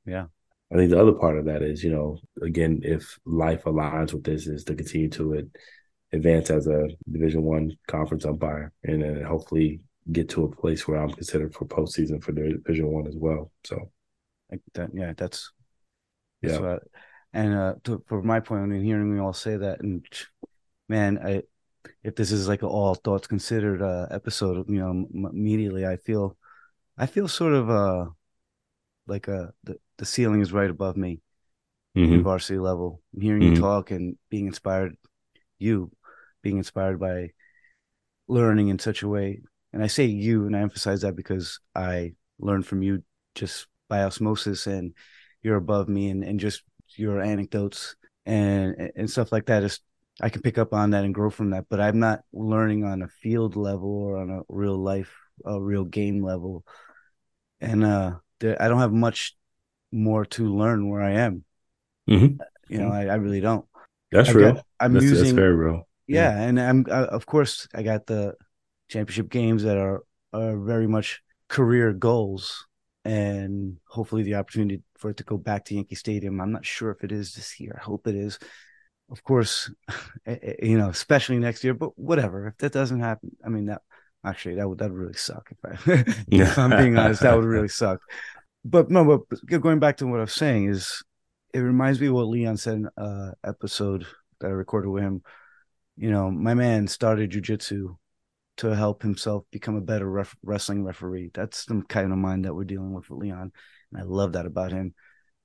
Yeah. 0.06 0.26
I 0.72 0.76
think 0.76 0.90
the 0.92 1.00
other 1.00 1.14
part 1.14 1.38
of 1.38 1.46
that 1.46 1.62
is, 1.62 1.82
you 1.82 1.92
know, 1.92 2.20
again, 2.42 2.82
if 2.84 3.18
life 3.26 3.64
aligns 3.64 4.12
with 4.12 4.26
this, 4.26 4.48
is 4.48 4.66
to 4.66 4.76
continue 4.76 5.10
to 5.12 5.34
it 5.34 5.48
advance 6.14 6.50
as 6.50 6.68
a 6.68 6.90
Division 7.12 7.44
One 7.44 7.72
conference 7.88 8.26
umpire, 8.26 8.72
and 8.84 9.02
then 9.02 9.24
hopefully 9.24 9.82
get 10.12 10.30
to 10.30 10.46
a 10.46 10.56
place 10.56 10.88
where 10.88 11.00
I'm 11.00 11.12
considered 11.12 11.54
for 11.54 11.66
postseason 11.66 12.24
for 12.24 12.32
Division 12.32 12.88
One 12.88 13.08
as 13.08 13.16
well. 13.16 13.52
So, 13.64 13.92
that, 14.74 14.90
yeah, 14.94 15.14
that's, 15.16 15.52
that's 16.42 16.56
yeah. 16.56 16.60
What, 16.60 16.84
and 17.34 17.54
uh, 17.54 17.74
to, 17.84 18.04
for 18.08 18.22
my 18.22 18.40
point, 18.40 18.64
I 18.64 18.66
mean, 18.66 18.84
hearing 18.84 19.14
me 19.14 19.20
all 19.20 19.34
say 19.34 19.58
that, 19.58 19.82
and 19.82 20.06
man, 20.88 21.20
I 21.24 21.44
if 22.04 22.16
this 22.16 22.32
is 22.32 22.48
like 22.48 22.62
an 22.62 22.70
all 22.70 22.96
thoughts 22.96 23.28
considered 23.28 23.82
uh, 23.82 24.08
episode, 24.12 24.70
you 24.70 24.80
know, 24.80 24.90
m- 24.90 25.30
immediately 25.32 25.86
I 25.86 25.98
feel, 25.98 26.38
I 26.98 27.06
feel 27.06 27.28
sort 27.28 27.54
of 27.54 27.70
uh 27.70 28.06
like 29.08 29.30
uh 29.30 29.48
the 29.64 29.78
the 29.98 30.06
ceiling 30.06 30.42
is 30.42 30.52
right 30.52 30.70
above 30.70 30.98
me, 30.98 31.22
mm-hmm. 31.96 32.22
varsity 32.22 32.60
level. 32.60 33.02
hearing 33.20 33.42
mm-hmm. 33.42 33.56
you 33.56 33.62
talk 33.62 33.92
and 33.92 34.18
being 34.30 34.48
inspired, 34.48 34.96
you 35.60 35.92
being 36.48 36.58
inspired 36.60 36.98
by 36.98 37.30
learning 38.30 38.70
in 38.70 38.80
such 38.80 39.04
a 39.04 39.08
way. 39.08 39.42
And 39.74 39.84
I 39.84 39.88
say 39.88 40.06
you, 40.06 40.46
and 40.46 40.56
I 40.56 40.62
emphasize 40.62 41.02
that 41.02 41.14
because 41.14 41.60
I 41.76 42.14
learned 42.40 42.66
from 42.66 42.82
you 42.82 43.04
just 43.36 43.68
by 43.90 44.04
osmosis, 44.04 44.66
and 44.66 44.94
you're 45.44 45.58
above 45.58 45.90
me, 45.90 46.10
and, 46.10 46.24
and 46.24 46.40
just 46.40 46.64
your 46.96 47.22
anecdotes 47.22 47.98
and 48.26 48.92
and 48.96 49.12
stuff 49.12 49.34
like 49.34 49.48
that 49.48 49.64
is 49.64 49.82
I 50.22 50.30
can 50.30 50.42
pick 50.42 50.58
up 50.58 50.74
on 50.74 50.92
that 50.92 51.04
and 51.04 51.14
grow 51.14 51.30
from 51.30 51.50
that. 51.50 51.66
But 51.70 51.82
I'm 51.82 52.00
not 52.00 52.22
learning 52.32 52.86
on 52.86 53.02
a 53.02 53.10
field 53.10 53.58
level 53.58 53.90
or 53.90 54.18
on 54.18 54.30
a 54.30 54.42
real 54.48 54.78
life, 54.78 55.14
a 55.44 55.62
real 55.62 55.84
game 55.84 56.24
level, 56.24 56.64
and 57.60 57.84
uh, 57.84 58.12
there, 58.40 58.62
I 58.62 58.70
don't 58.70 58.80
have 58.80 58.94
much 58.94 59.36
more 59.92 60.24
to 60.26 60.56
learn 60.56 60.88
where 60.88 61.02
I 61.02 61.12
am. 61.28 61.44
Mm-hmm. 62.10 62.42
You 62.70 62.78
know, 62.80 62.90
I, 62.90 63.08
I 63.08 63.16
really 63.16 63.42
don't. 63.42 63.66
That's 64.14 64.30
I 64.30 64.32
real. 64.32 64.54
Got, 64.54 64.66
I'm 64.80 64.94
that's, 64.94 65.04
using 65.04 65.26
that's 65.26 65.36
very 65.36 65.54
real 65.54 65.88
yeah, 66.08 66.32
yeah. 66.32 66.44
and 66.44 66.60
I'm 66.60 66.86
uh, 66.90 67.08
of 67.08 67.26
course 67.26 67.68
I 67.74 67.84
got 67.84 68.06
the 68.06 68.36
championship 68.90 69.30
games 69.30 69.64
that 69.64 69.78
are 69.78 70.04
are 70.34 70.58
very 70.58 70.88
much 70.88 71.22
career 71.50 71.94
goals 71.94 72.66
and 73.06 73.78
hopefully 73.88 74.24
the 74.24 74.36
opportunity 74.36 74.84
for 74.98 75.12
it 75.12 75.18
to 75.18 75.24
go 75.24 75.38
back 75.38 75.64
to 75.66 75.76
Yankee 75.76 75.96
Stadium. 75.96 76.42
I'm 76.42 76.52
not 76.52 76.66
sure 76.66 76.92
if 76.92 77.04
it 77.04 77.12
is 77.12 77.34
this 77.34 77.60
year. 77.60 77.78
I 77.80 77.84
hope 77.84 78.06
it 78.08 78.16
is. 78.16 78.38
Of 79.10 79.24
course, 79.24 79.72
eh, 80.26 80.38
eh, 80.42 80.54
you 80.62 80.78
know, 80.78 80.90
especially 80.90 81.40
next 81.40 81.64
year. 81.64 81.74
But 81.74 81.98
whatever, 81.98 82.48
if 82.48 82.58
that 82.58 82.74
doesn't 82.74 83.00
happen, 83.00 83.36
I 83.46 83.50
mean 83.50 83.68
that 83.68 83.82
actually 84.26 84.56
that 84.56 84.68
would 84.68 84.80
that 84.80 84.92
would 84.92 85.00
really 85.00 85.14
suck. 85.14 85.50
If 85.52 85.88
I, 85.88 86.04
if 86.28 86.58
I'm 86.58 86.72
being 86.72 86.98
honest, 86.98 87.22
that 87.22 87.36
would 87.36 87.46
really 87.46 87.68
suck. 87.84 88.02
But 88.66 88.92
no, 88.92 89.06
but 89.06 89.62
going 89.62 89.80
back 89.80 89.98
to 89.98 90.08
what 90.08 90.20
I 90.20 90.24
was 90.24 90.34
saying 90.34 90.70
is, 90.70 91.02
it 91.54 91.60
reminds 91.60 92.02
me 92.02 92.08
of 92.08 92.14
what 92.14 92.28
Leon 92.28 92.58
said 92.58 92.74
in 92.76 92.90
uh 92.98 93.32
episode 93.46 94.06
that 94.42 94.48
I 94.48 94.52
recorded 94.52 94.90
with 94.90 95.04
him 95.04 95.24
you 95.98 96.12
know, 96.12 96.30
my 96.30 96.54
man 96.54 96.88
started 96.88 97.32
jujitsu 97.32 97.98
to 98.58 98.76
help 98.76 99.02
himself 99.02 99.44
become 99.52 99.76
a 99.76 99.82
better 99.82 100.10
ref- 100.10 100.36
wrestling 100.44 100.84
referee. 100.84 101.32
That's 101.34 101.66
the 101.66 101.84
kind 101.88 102.12
of 102.12 102.18
mind 102.18 102.46
that 102.46 102.54
we're 102.54 102.64
dealing 102.64 102.94
with 102.94 103.10
with 103.10 103.20
Leon, 103.20 103.52
and 103.92 104.02
I 104.02 104.04
love 104.04 104.34
that 104.34 104.46
about 104.46 104.72
him. 104.72 104.94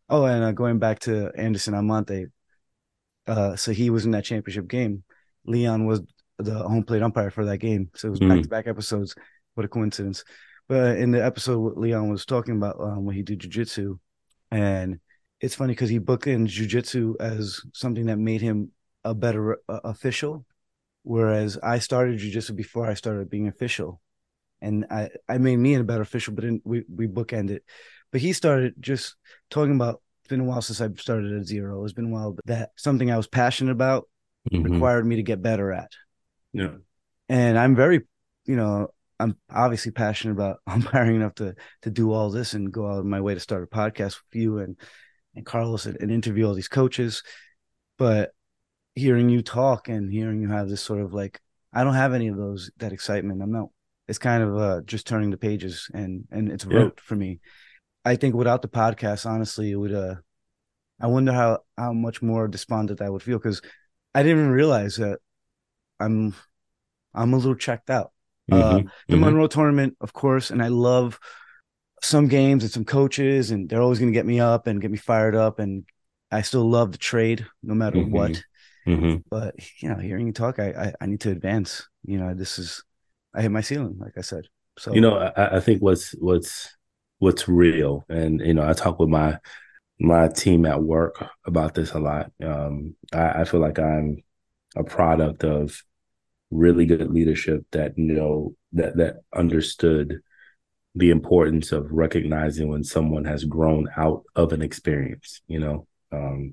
Oh, 0.09 0.25
and 0.25 0.45
uh, 0.45 0.53
going 0.53 0.79
back 0.79 1.01
to 1.01 1.31
Anderson 1.37 1.75
Almonte, 1.75 2.27
uh, 3.27 3.57
so 3.57 3.73
he 3.73 3.91
was 3.91 4.05
in 4.05 4.11
that 4.13 4.25
championship 4.25 4.69
game. 4.69 5.05
Leon 5.47 5.87
was 5.87 6.03
the 6.39 6.55
home 6.55 6.85
plate 6.85 7.03
umpire 7.03 7.31
for 7.31 7.45
that 7.47 7.59
game, 7.59 7.91
so 7.95 8.09
it 8.09 8.11
was 8.13 8.21
back 8.21 8.43
to 8.43 8.49
back 8.49 8.67
episodes. 8.67 9.15
What 9.55 9.65
a 9.65 9.69
coincidence! 9.69 10.25
But 10.69 10.99
in 10.99 11.11
the 11.13 11.25
episode, 11.25 11.59
what 11.59 11.79
Leon 11.79 12.11
was 12.11 12.25
talking 12.25 12.57
about 12.57 12.81
um, 12.81 13.05
when 13.05 13.17
he 13.17 13.23
did 13.23 13.41
jujitsu, 13.41 13.99
and 14.51 15.01
it's 15.41 15.55
funny 15.55 15.73
because 15.73 15.91
he 15.91 15.99
booked 15.99 16.27
in 16.27 16.47
jujitsu 16.47 17.15
as 17.21 17.61
something 17.75 18.07
that 18.07 18.19
made 18.19 18.41
him 18.41 18.71
a 19.05 19.15
better 19.15 19.59
uh, 19.69 19.81
official, 19.85 20.47
whereas 21.03 21.59
I 21.63 21.79
started 21.79 22.21
jujitsu 22.21 22.57
before 22.57 22.87
I 22.87 22.95
started 22.95 23.31
being 23.31 23.49
official, 23.49 24.01
and 24.61 24.87
I 24.91 25.11
I 25.29 25.39
made 25.39 25.57
me 25.57 25.75
a 25.75 25.85
better 25.85 26.03
official, 26.03 26.35
but 26.35 26.45
then 26.45 26.61
we 26.65 26.85
we 26.93 27.07
bookended. 27.07 27.61
But 28.11 28.21
he 28.21 28.33
started 28.33 28.75
just 28.81 29.17
talking 29.51 29.75
about. 29.75 30.01
It's 30.21 30.29
been 30.29 30.41
a 30.41 30.45
while 30.45 30.63
since 30.63 30.81
I 30.81 30.89
started 30.99 31.33
at 31.33 31.47
zero. 31.47 31.83
It's 31.83 31.95
been 31.95 32.07
a 32.07 32.11
while 32.11 32.37
that 32.45 32.71
something 32.77 33.11
I 33.11 33.17
was 33.17 33.27
passionate 33.27 33.73
about 33.73 34.09
mm-hmm. 34.53 34.63
required 34.63 35.05
me 35.05 35.17
to 35.17 35.25
get 35.25 35.43
better 35.43 35.73
at. 35.73 35.91
Yeah, 36.53 36.75
and 37.29 37.59
I'm 37.59 37.75
very, 37.75 38.03
you 38.45 38.55
know, 38.55 38.89
I'm 39.19 39.37
obviously 39.51 39.93
passionate 39.93 40.35
about 40.35 40.59
umpiring 40.67 41.17
enough 41.17 41.35
to 41.37 41.55
to 41.83 41.91
do 41.91 42.13
all 42.13 42.31
this 42.31 42.55
and 42.55 42.73
go 42.73 42.87
out 42.87 42.99
of 42.99 43.05
my 43.05 43.21
way 43.21 43.35
to 43.35 43.41
start 43.41 43.65
a 43.65 43.67
podcast 43.67 44.17
with 44.17 44.41
you 44.41 44.59
and 44.59 44.77
and 45.35 45.47
Carlos 45.47 45.87
and, 45.87 45.97
and 46.01 46.11
interview 46.11 46.47
all 46.47 46.55
these 46.55 46.69
coaches. 46.69 47.23
But 47.99 48.33
hearing 48.95 49.29
you 49.29 49.43
talk 49.43 49.89
and 49.89 50.13
hearing 50.13 50.43
you 50.43 50.49
have 50.49 50.69
this 50.69 50.83
sort 50.83 51.01
of 51.01 51.13
like 51.13 51.41
I 51.73 51.85
don't 51.85 51.95
have 51.95 52.13
any 52.13 52.29
of 52.29 52.37
those 52.37 52.71
that 52.79 52.93
excitement. 52.93 53.43
I'm 53.43 53.53
not. 53.53 53.69
It's 54.09 54.19
kind 54.19 54.43
of 54.43 54.57
uh, 54.57 54.81
just 54.85 55.07
turning 55.07 55.31
the 55.31 55.39
pages 55.39 55.89
and 55.95 56.25
and 56.31 56.51
it's 56.51 56.65
rote 56.65 57.01
for 57.01 57.17
me. 57.17 57.41
I 58.05 58.17
think 58.17 58.35
without 58.35 58.63
the 58.63 58.69
podcast, 58.69 59.27
honestly, 59.27 59.71
it 59.71 59.77
would. 59.77 59.95
uh 59.95 60.17
I 61.01 61.07
wonder 61.07 61.33
how 61.33 61.61
how 61.77 61.93
much 61.93 62.23
more 62.23 62.47
despondent 62.47 63.01
I 63.01 63.11
would 63.11 63.23
feel 63.23 63.39
because 63.39 63.61
I 64.15 64.23
didn't 64.23 64.39
even 64.39 64.51
realize 64.53 64.97
that 64.97 65.19
I'm 65.99 66.35
I'm 67.15 67.33
a 67.33 67.37
little 67.37 67.55
checked 67.55 67.91
out. 67.91 68.13
Uh, 68.51 68.57
mm-hmm. 68.57 68.65
Uh, 68.65 68.91
the 69.09 69.15
mm-hmm. 69.15 69.25
Monroe 69.25 69.47
tournament, 69.47 69.97
of 70.01 70.13
course, 70.13 70.51
and 70.51 70.63
I 70.63 70.69
love 70.69 71.19
some 72.03 72.29
games 72.29 72.65
and 72.65 72.73
some 72.73 72.85
coaches, 72.85 73.51
and 73.51 73.69
they're 73.69 73.81
always 73.81 73.99
going 73.99 74.13
to 74.13 74.17
get 74.17 74.27
me 74.27 74.41
up 74.41 74.67
and 74.67 74.81
get 74.81 74.91
me 74.91 74.99
fired 74.99 75.35
up, 75.35 75.59
and 75.59 75.85
I 76.31 76.43
still 76.43 76.69
love 76.69 76.93
the 76.93 76.99
trade 76.99 77.47
no 77.63 77.75
matter 77.75 77.99
mm-hmm. 77.99 78.13
what. 78.13 78.43
Mm-hmm. 78.87 79.19
But 79.31 79.55
you 79.81 79.89
know, 79.89 79.97
hearing 79.97 80.27
you 80.27 80.33
talk, 80.33 80.59
I, 80.59 80.71
I, 80.71 80.93
I 81.01 81.07
need 81.07 81.21
to 81.21 81.31
advance. 81.31 81.89
You 82.05 82.19
know, 82.19 82.35
this 82.35 82.59
is 82.59 82.83
I 83.35 83.43
hit 83.43 83.51
my 83.51 83.61
ceiling, 83.61 83.97
like 83.99 84.19
I 84.19 84.23
said. 84.23 84.47
So 84.79 84.95
you 84.95 85.01
know, 85.01 85.19
I, 85.19 85.57
I 85.57 85.61
think 85.61 85.83
what's 85.83 86.13
what's 86.13 86.77
what's 87.19 87.49
real, 87.49 88.05
and 88.09 88.41
you 88.41 88.55
know, 88.55 88.69
I 88.69 88.73
talk 88.73 88.99
with 88.99 89.09
my 89.09 89.39
my 90.01 90.29
team 90.29 90.67
at 90.67 90.83
work 90.83 91.25
about 91.47 91.75
this 91.75 91.93
a 91.93 92.01
lot. 92.01 92.33
Um, 92.45 92.97
I, 93.13 93.43
I 93.43 93.45
feel 93.45 93.61
like 93.61 93.79
I'm 93.79 94.23
a 94.75 94.83
product 94.83 95.45
of 95.45 95.83
really 96.51 96.87
good 96.87 97.11
leadership 97.11 97.65
that 97.73 97.97
you 97.97 98.15
know 98.15 98.55
that 98.73 98.97
that 98.97 99.17
understood 99.35 100.21
the 100.95 101.11
importance 101.11 101.73
of 101.73 101.91
recognizing 101.91 102.69
when 102.69 102.85
someone 102.85 103.25
has 103.25 103.45
grown 103.45 103.89
out 103.97 104.25
of 104.37 104.53
an 104.53 104.61
experience 104.61 105.41
you 105.47 105.59
know 105.59 105.87
um, 106.13 106.53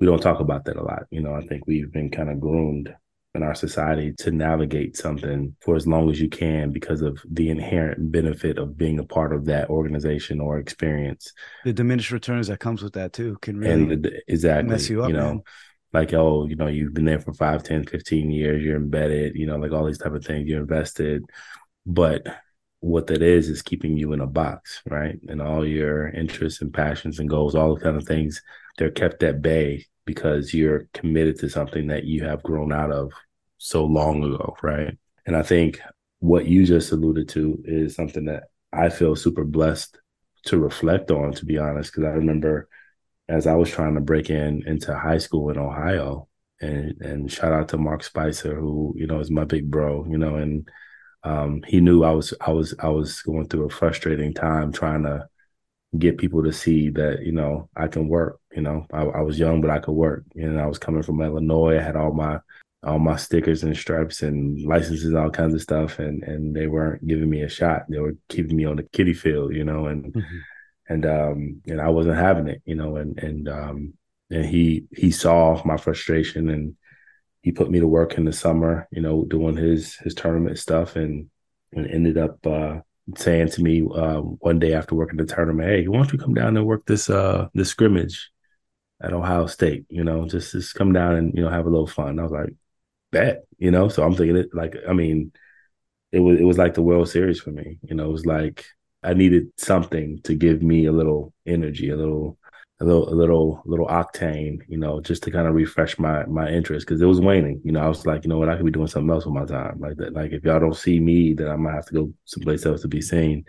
we 0.00 0.06
don't 0.06 0.20
talk 0.20 0.40
about 0.40 0.64
that 0.64 0.76
a 0.76 0.82
lot. 0.82 1.04
You 1.10 1.20
know 1.20 1.34
i 1.34 1.44
think 1.46 1.66
we've 1.66 1.92
been 1.92 2.10
kind 2.10 2.30
of 2.30 2.40
groomed 2.40 2.94
in 3.34 3.42
our 3.42 3.54
society 3.54 4.12
to 4.18 4.30
navigate 4.30 4.96
something 4.96 5.54
for 5.60 5.76
as 5.76 5.86
long 5.86 6.10
as 6.10 6.20
you 6.20 6.28
can 6.28 6.72
because 6.72 7.02
of 7.02 7.20
the 7.30 7.50
inherent 7.50 8.10
benefit 8.10 8.58
of 8.58 8.76
being 8.76 8.98
a 8.98 9.04
part 9.04 9.32
of 9.32 9.44
that 9.44 9.68
organization 9.68 10.40
or 10.40 10.58
experience. 10.58 11.32
The 11.64 11.72
diminished 11.72 12.10
returns 12.10 12.48
that 12.48 12.58
comes 12.58 12.82
with 12.82 12.94
that 12.94 13.12
too 13.12 13.38
can 13.40 13.58
really 13.58 13.94
and 13.94 14.04
the, 14.04 14.22
exactly 14.26 14.70
mess 14.70 14.88
you 14.88 15.02
up 15.02 15.10
you 15.10 15.16
know 15.16 15.34
man. 15.34 15.42
like 15.92 16.14
oh 16.14 16.46
you 16.46 16.56
know 16.56 16.66
you've 16.66 16.94
been 16.94 17.04
there 17.04 17.20
for 17.20 17.34
5 17.34 17.62
10 17.62 17.86
15 17.86 18.30
years 18.30 18.62
you're 18.62 18.76
embedded 18.76 19.36
you 19.36 19.46
know 19.46 19.56
like 19.56 19.72
all 19.72 19.86
these 19.86 19.98
type 19.98 20.14
of 20.14 20.24
things 20.24 20.48
you're 20.48 20.60
invested. 20.60 21.22
But 21.86 22.26
what 22.80 23.08
that 23.08 23.22
is 23.22 23.48
is 23.48 23.62
keeping 23.62 23.96
you 23.96 24.12
in 24.14 24.20
a 24.20 24.26
box 24.26 24.82
right? 24.86 25.18
And 25.28 25.42
all 25.42 25.66
your 25.66 26.08
interests 26.08 26.62
and 26.62 26.72
passions 26.72 27.18
and 27.18 27.28
goals 27.28 27.54
all 27.54 27.74
the 27.74 27.80
kind 27.80 27.96
of 27.96 28.04
things 28.04 28.42
they're 28.78 28.90
kept 28.90 29.22
at 29.22 29.42
bay 29.42 29.84
because 30.06 30.54
you're 30.54 30.88
committed 30.94 31.38
to 31.38 31.50
something 31.50 31.88
that 31.88 32.04
you 32.04 32.24
have 32.24 32.42
grown 32.42 32.72
out 32.72 32.90
of 32.90 33.12
so 33.58 33.84
long 33.84 34.22
ago 34.24 34.56
right 34.62 34.96
and 35.26 35.36
i 35.36 35.42
think 35.42 35.80
what 36.20 36.46
you 36.46 36.64
just 36.64 36.90
alluded 36.92 37.28
to 37.28 37.60
is 37.64 37.94
something 37.94 38.24
that 38.24 38.44
i 38.72 38.88
feel 38.88 39.14
super 39.14 39.44
blessed 39.44 39.98
to 40.44 40.58
reflect 40.58 41.10
on 41.10 41.32
to 41.32 41.44
be 41.44 41.58
honest 41.58 41.92
because 41.92 42.04
i 42.04 42.12
remember 42.12 42.68
as 43.28 43.46
I 43.46 43.54
was 43.54 43.70
trying 43.70 43.94
to 43.94 44.00
break 44.00 44.30
in 44.30 44.66
into 44.66 44.96
high 44.96 45.18
school 45.18 45.50
in 45.50 45.58
Ohio. 45.58 46.28
And 46.60 47.00
and 47.00 47.30
shout 47.30 47.52
out 47.52 47.68
to 47.68 47.78
Mark 47.78 48.02
Spicer, 48.02 48.56
who 48.56 48.92
you 48.96 49.06
know 49.06 49.20
is 49.20 49.30
my 49.30 49.44
big 49.44 49.70
bro, 49.70 50.04
you 50.10 50.18
know, 50.18 50.36
and 50.36 50.68
um, 51.22 51.62
he 51.66 51.80
knew 51.80 52.02
I 52.02 52.10
was 52.10 52.34
I 52.40 52.50
was 52.50 52.74
I 52.80 52.88
was 52.88 53.22
going 53.22 53.46
through 53.48 53.66
a 53.66 53.70
frustrating 53.70 54.34
time 54.34 54.72
trying 54.72 55.04
to 55.04 55.28
get 55.96 56.18
people 56.18 56.42
to 56.42 56.52
see 56.52 56.90
that 56.90 57.22
you 57.22 57.32
know 57.32 57.68
I 57.76 57.88
can 57.88 58.08
work. 58.08 58.40
You 58.54 58.62
know, 58.62 58.86
I, 58.92 59.02
I 59.02 59.20
was 59.22 59.38
young 59.38 59.60
but 59.60 59.70
I 59.70 59.78
could 59.78 59.92
work, 59.92 60.24
and 60.34 60.60
I 60.60 60.66
was 60.66 60.78
coming 60.78 61.02
from 61.02 61.20
Illinois. 61.20 61.78
I 61.78 61.82
had 61.82 61.96
all 61.96 62.12
my 62.12 62.40
all 62.84 62.98
my 62.98 63.16
stickers 63.16 63.62
and 63.62 63.76
stripes 63.76 64.22
and 64.22 64.64
licenses, 64.66 65.14
all 65.14 65.30
kinds 65.30 65.54
of 65.54 65.62
stuff, 65.62 65.98
and 65.98 66.22
and 66.22 66.54
they 66.54 66.66
weren't 66.66 67.06
giving 67.06 67.30
me 67.30 67.42
a 67.42 67.48
shot. 67.48 67.82
They 67.88 67.98
were 67.98 68.16
keeping 68.28 68.56
me 68.56 68.64
on 68.64 68.76
the 68.76 68.82
kiddie 68.84 69.14
field, 69.14 69.54
you 69.54 69.64
know, 69.64 69.86
and. 69.86 70.12
Mm-hmm 70.12 70.38
and 70.88 71.04
um 71.06 71.62
and 71.66 71.80
I 71.80 71.88
wasn't 71.88 72.16
having 72.16 72.48
it, 72.48 72.62
you 72.64 72.74
know, 72.74 72.96
and 72.96 73.18
and 73.18 73.48
um 73.48 73.94
and 74.30 74.44
he 74.44 74.84
he 74.90 75.10
saw 75.10 75.62
my 75.64 75.76
frustration 75.76 76.48
and 76.48 76.76
he 77.42 77.52
put 77.52 77.70
me 77.70 77.80
to 77.80 77.86
work 77.86 78.14
in 78.14 78.24
the 78.24 78.32
summer, 78.32 78.88
you 78.90 79.02
know, 79.02 79.24
doing 79.24 79.56
his 79.56 79.96
his 79.96 80.14
tournament 80.14 80.58
stuff 80.58 80.96
and 80.96 81.30
and 81.72 81.86
ended 81.86 82.16
up 82.16 82.44
uh 82.46 82.80
saying 83.16 83.50
to 83.50 83.62
me 83.62 83.82
uh, 83.82 84.20
one 84.20 84.58
day 84.58 84.74
after 84.74 84.94
working 84.94 85.16
the 85.16 85.24
tournament, 85.26 85.68
hey, 85.68 85.88
why 85.88 85.98
don't 85.98 86.12
you 86.12 86.18
come 86.18 86.34
down 86.34 86.56
and 86.56 86.66
work 86.66 86.86
this 86.86 87.10
uh 87.10 87.48
this 87.54 87.70
scrimmage 87.70 88.30
at 89.02 89.12
Ohio 89.12 89.46
State, 89.46 89.86
you 89.88 90.04
know, 90.04 90.26
just 90.28 90.52
just 90.52 90.74
come 90.74 90.92
down 90.92 91.16
and 91.16 91.34
you 91.34 91.42
know 91.42 91.50
have 91.50 91.66
a 91.66 91.70
little 91.70 91.86
fun. 91.86 92.18
I 92.18 92.22
was 92.22 92.32
like, 92.32 92.50
bet, 93.12 93.44
you 93.58 93.70
know. 93.70 93.88
So 93.88 94.04
I'm 94.04 94.14
thinking 94.14 94.36
it 94.36 94.50
like 94.54 94.76
I 94.88 94.92
mean, 94.92 95.32
it 96.12 96.20
was 96.20 96.40
it 96.40 96.44
was 96.44 96.58
like 96.58 96.74
the 96.74 96.82
World 96.82 97.08
Series 97.08 97.40
for 97.40 97.50
me. 97.50 97.78
You 97.82 97.96
know, 97.96 98.06
it 98.08 98.12
was 98.12 98.26
like 98.26 98.66
I 99.02 99.14
needed 99.14 99.48
something 99.58 100.20
to 100.24 100.34
give 100.34 100.62
me 100.62 100.86
a 100.86 100.92
little 100.92 101.32
energy, 101.46 101.90
a 101.90 101.96
little, 101.96 102.37
a 102.80 102.84
little, 102.84 103.08
a 103.08 103.14
little, 103.14 103.62
little 103.64 103.86
octane, 103.86 104.60
you 104.68 104.78
know, 104.78 105.00
just 105.00 105.24
to 105.24 105.30
kind 105.30 105.48
of 105.48 105.54
refresh 105.54 105.98
my 105.98 106.24
my 106.26 106.48
interest 106.48 106.86
because 106.86 107.02
it 107.02 107.06
was 107.06 107.20
waning. 107.20 107.60
You 107.64 107.72
know, 107.72 107.80
I 107.80 107.88
was 107.88 108.06
like, 108.06 108.24
you 108.24 108.30
know 108.30 108.38
what, 108.38 108.48
I 108.48 108.56
could 108.56 108.66
be 108.66 108.70
doing 108.70 108.86
something 108.86 109.10
else 109.10 109.26
with 109.26 109.34
my 109.34 109.44
time, 109.44 109.80
like 109.80 109.96
that. 109.96 110.12
Like 110.12 110.32
if 110.32 110.44
y'all 110.44 110.60
don't 110.60 110.76
see 110.76 111.00
me, 111.00 111.34
then 111.34 111.48
I 111.48 111.56
might 111.56 111.74
have 111.74 111.86
to 111.86 111.94
go 111.94 112.12
someplace 112.24 112.64
else 112.66 112.82
to 112.82 112.88
be 112.88 113.00
seen. 113.00 113.44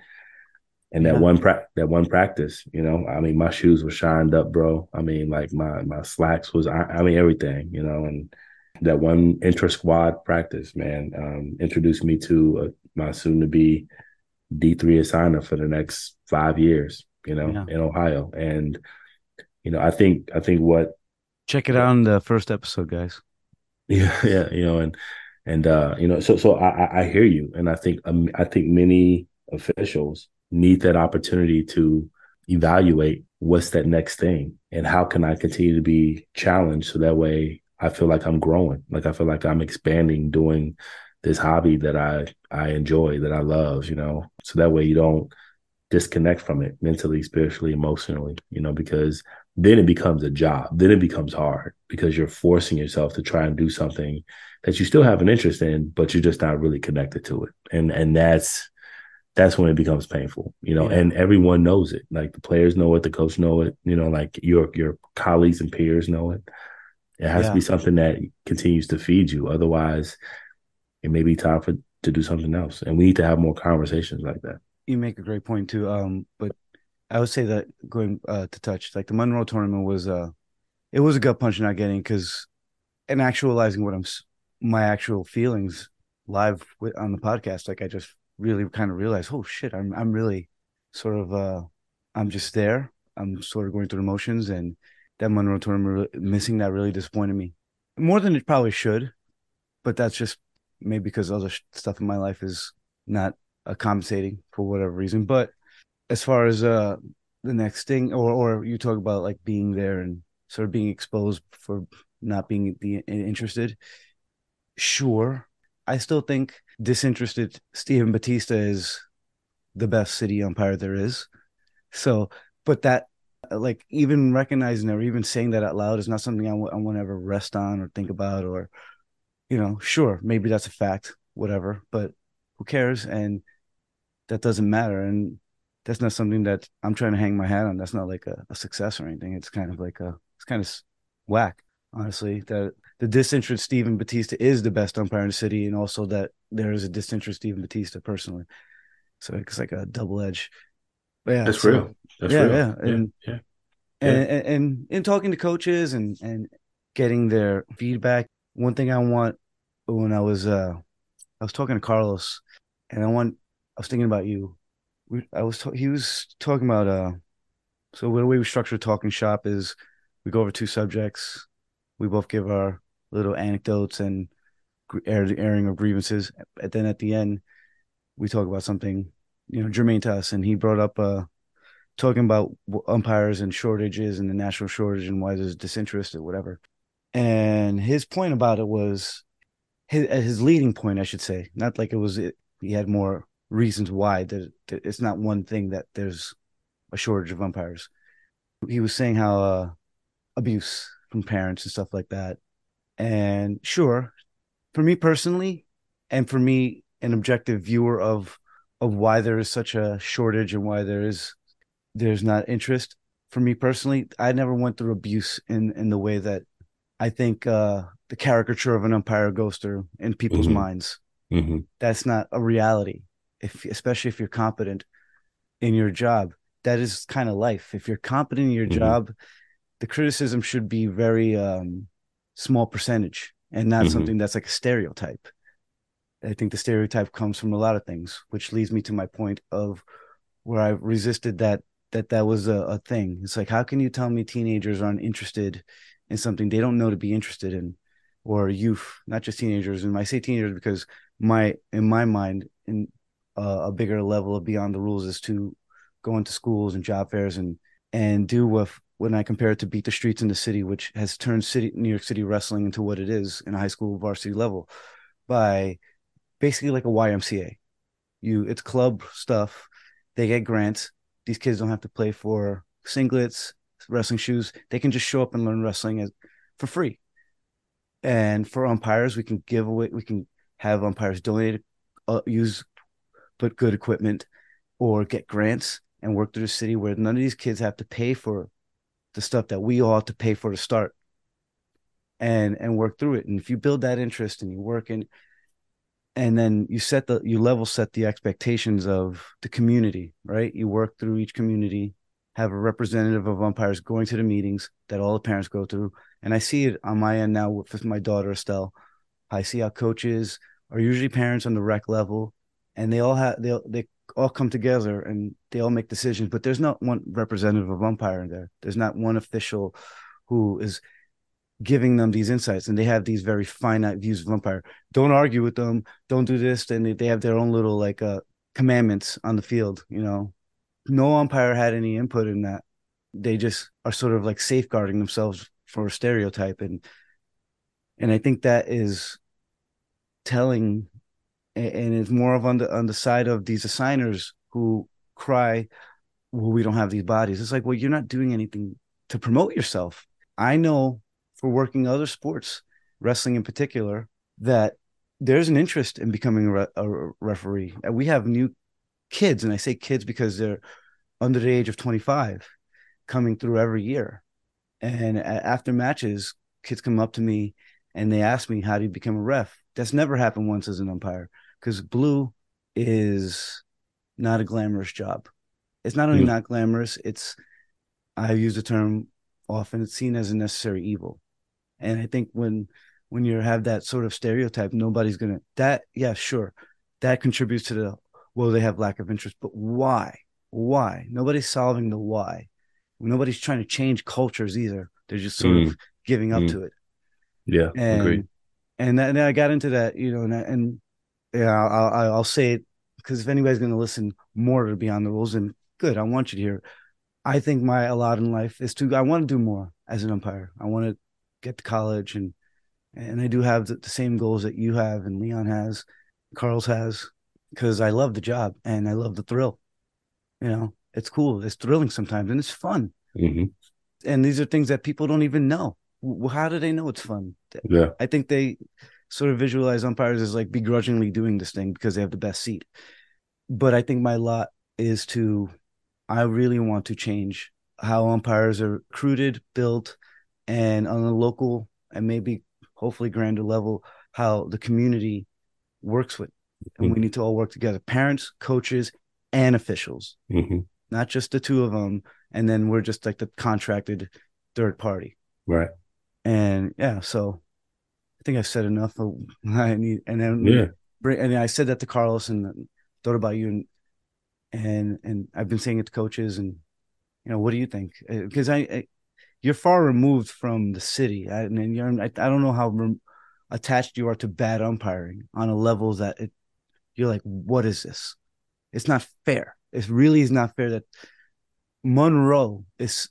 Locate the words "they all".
312.93-313.15, 313.67-314.29, 315.51-315.69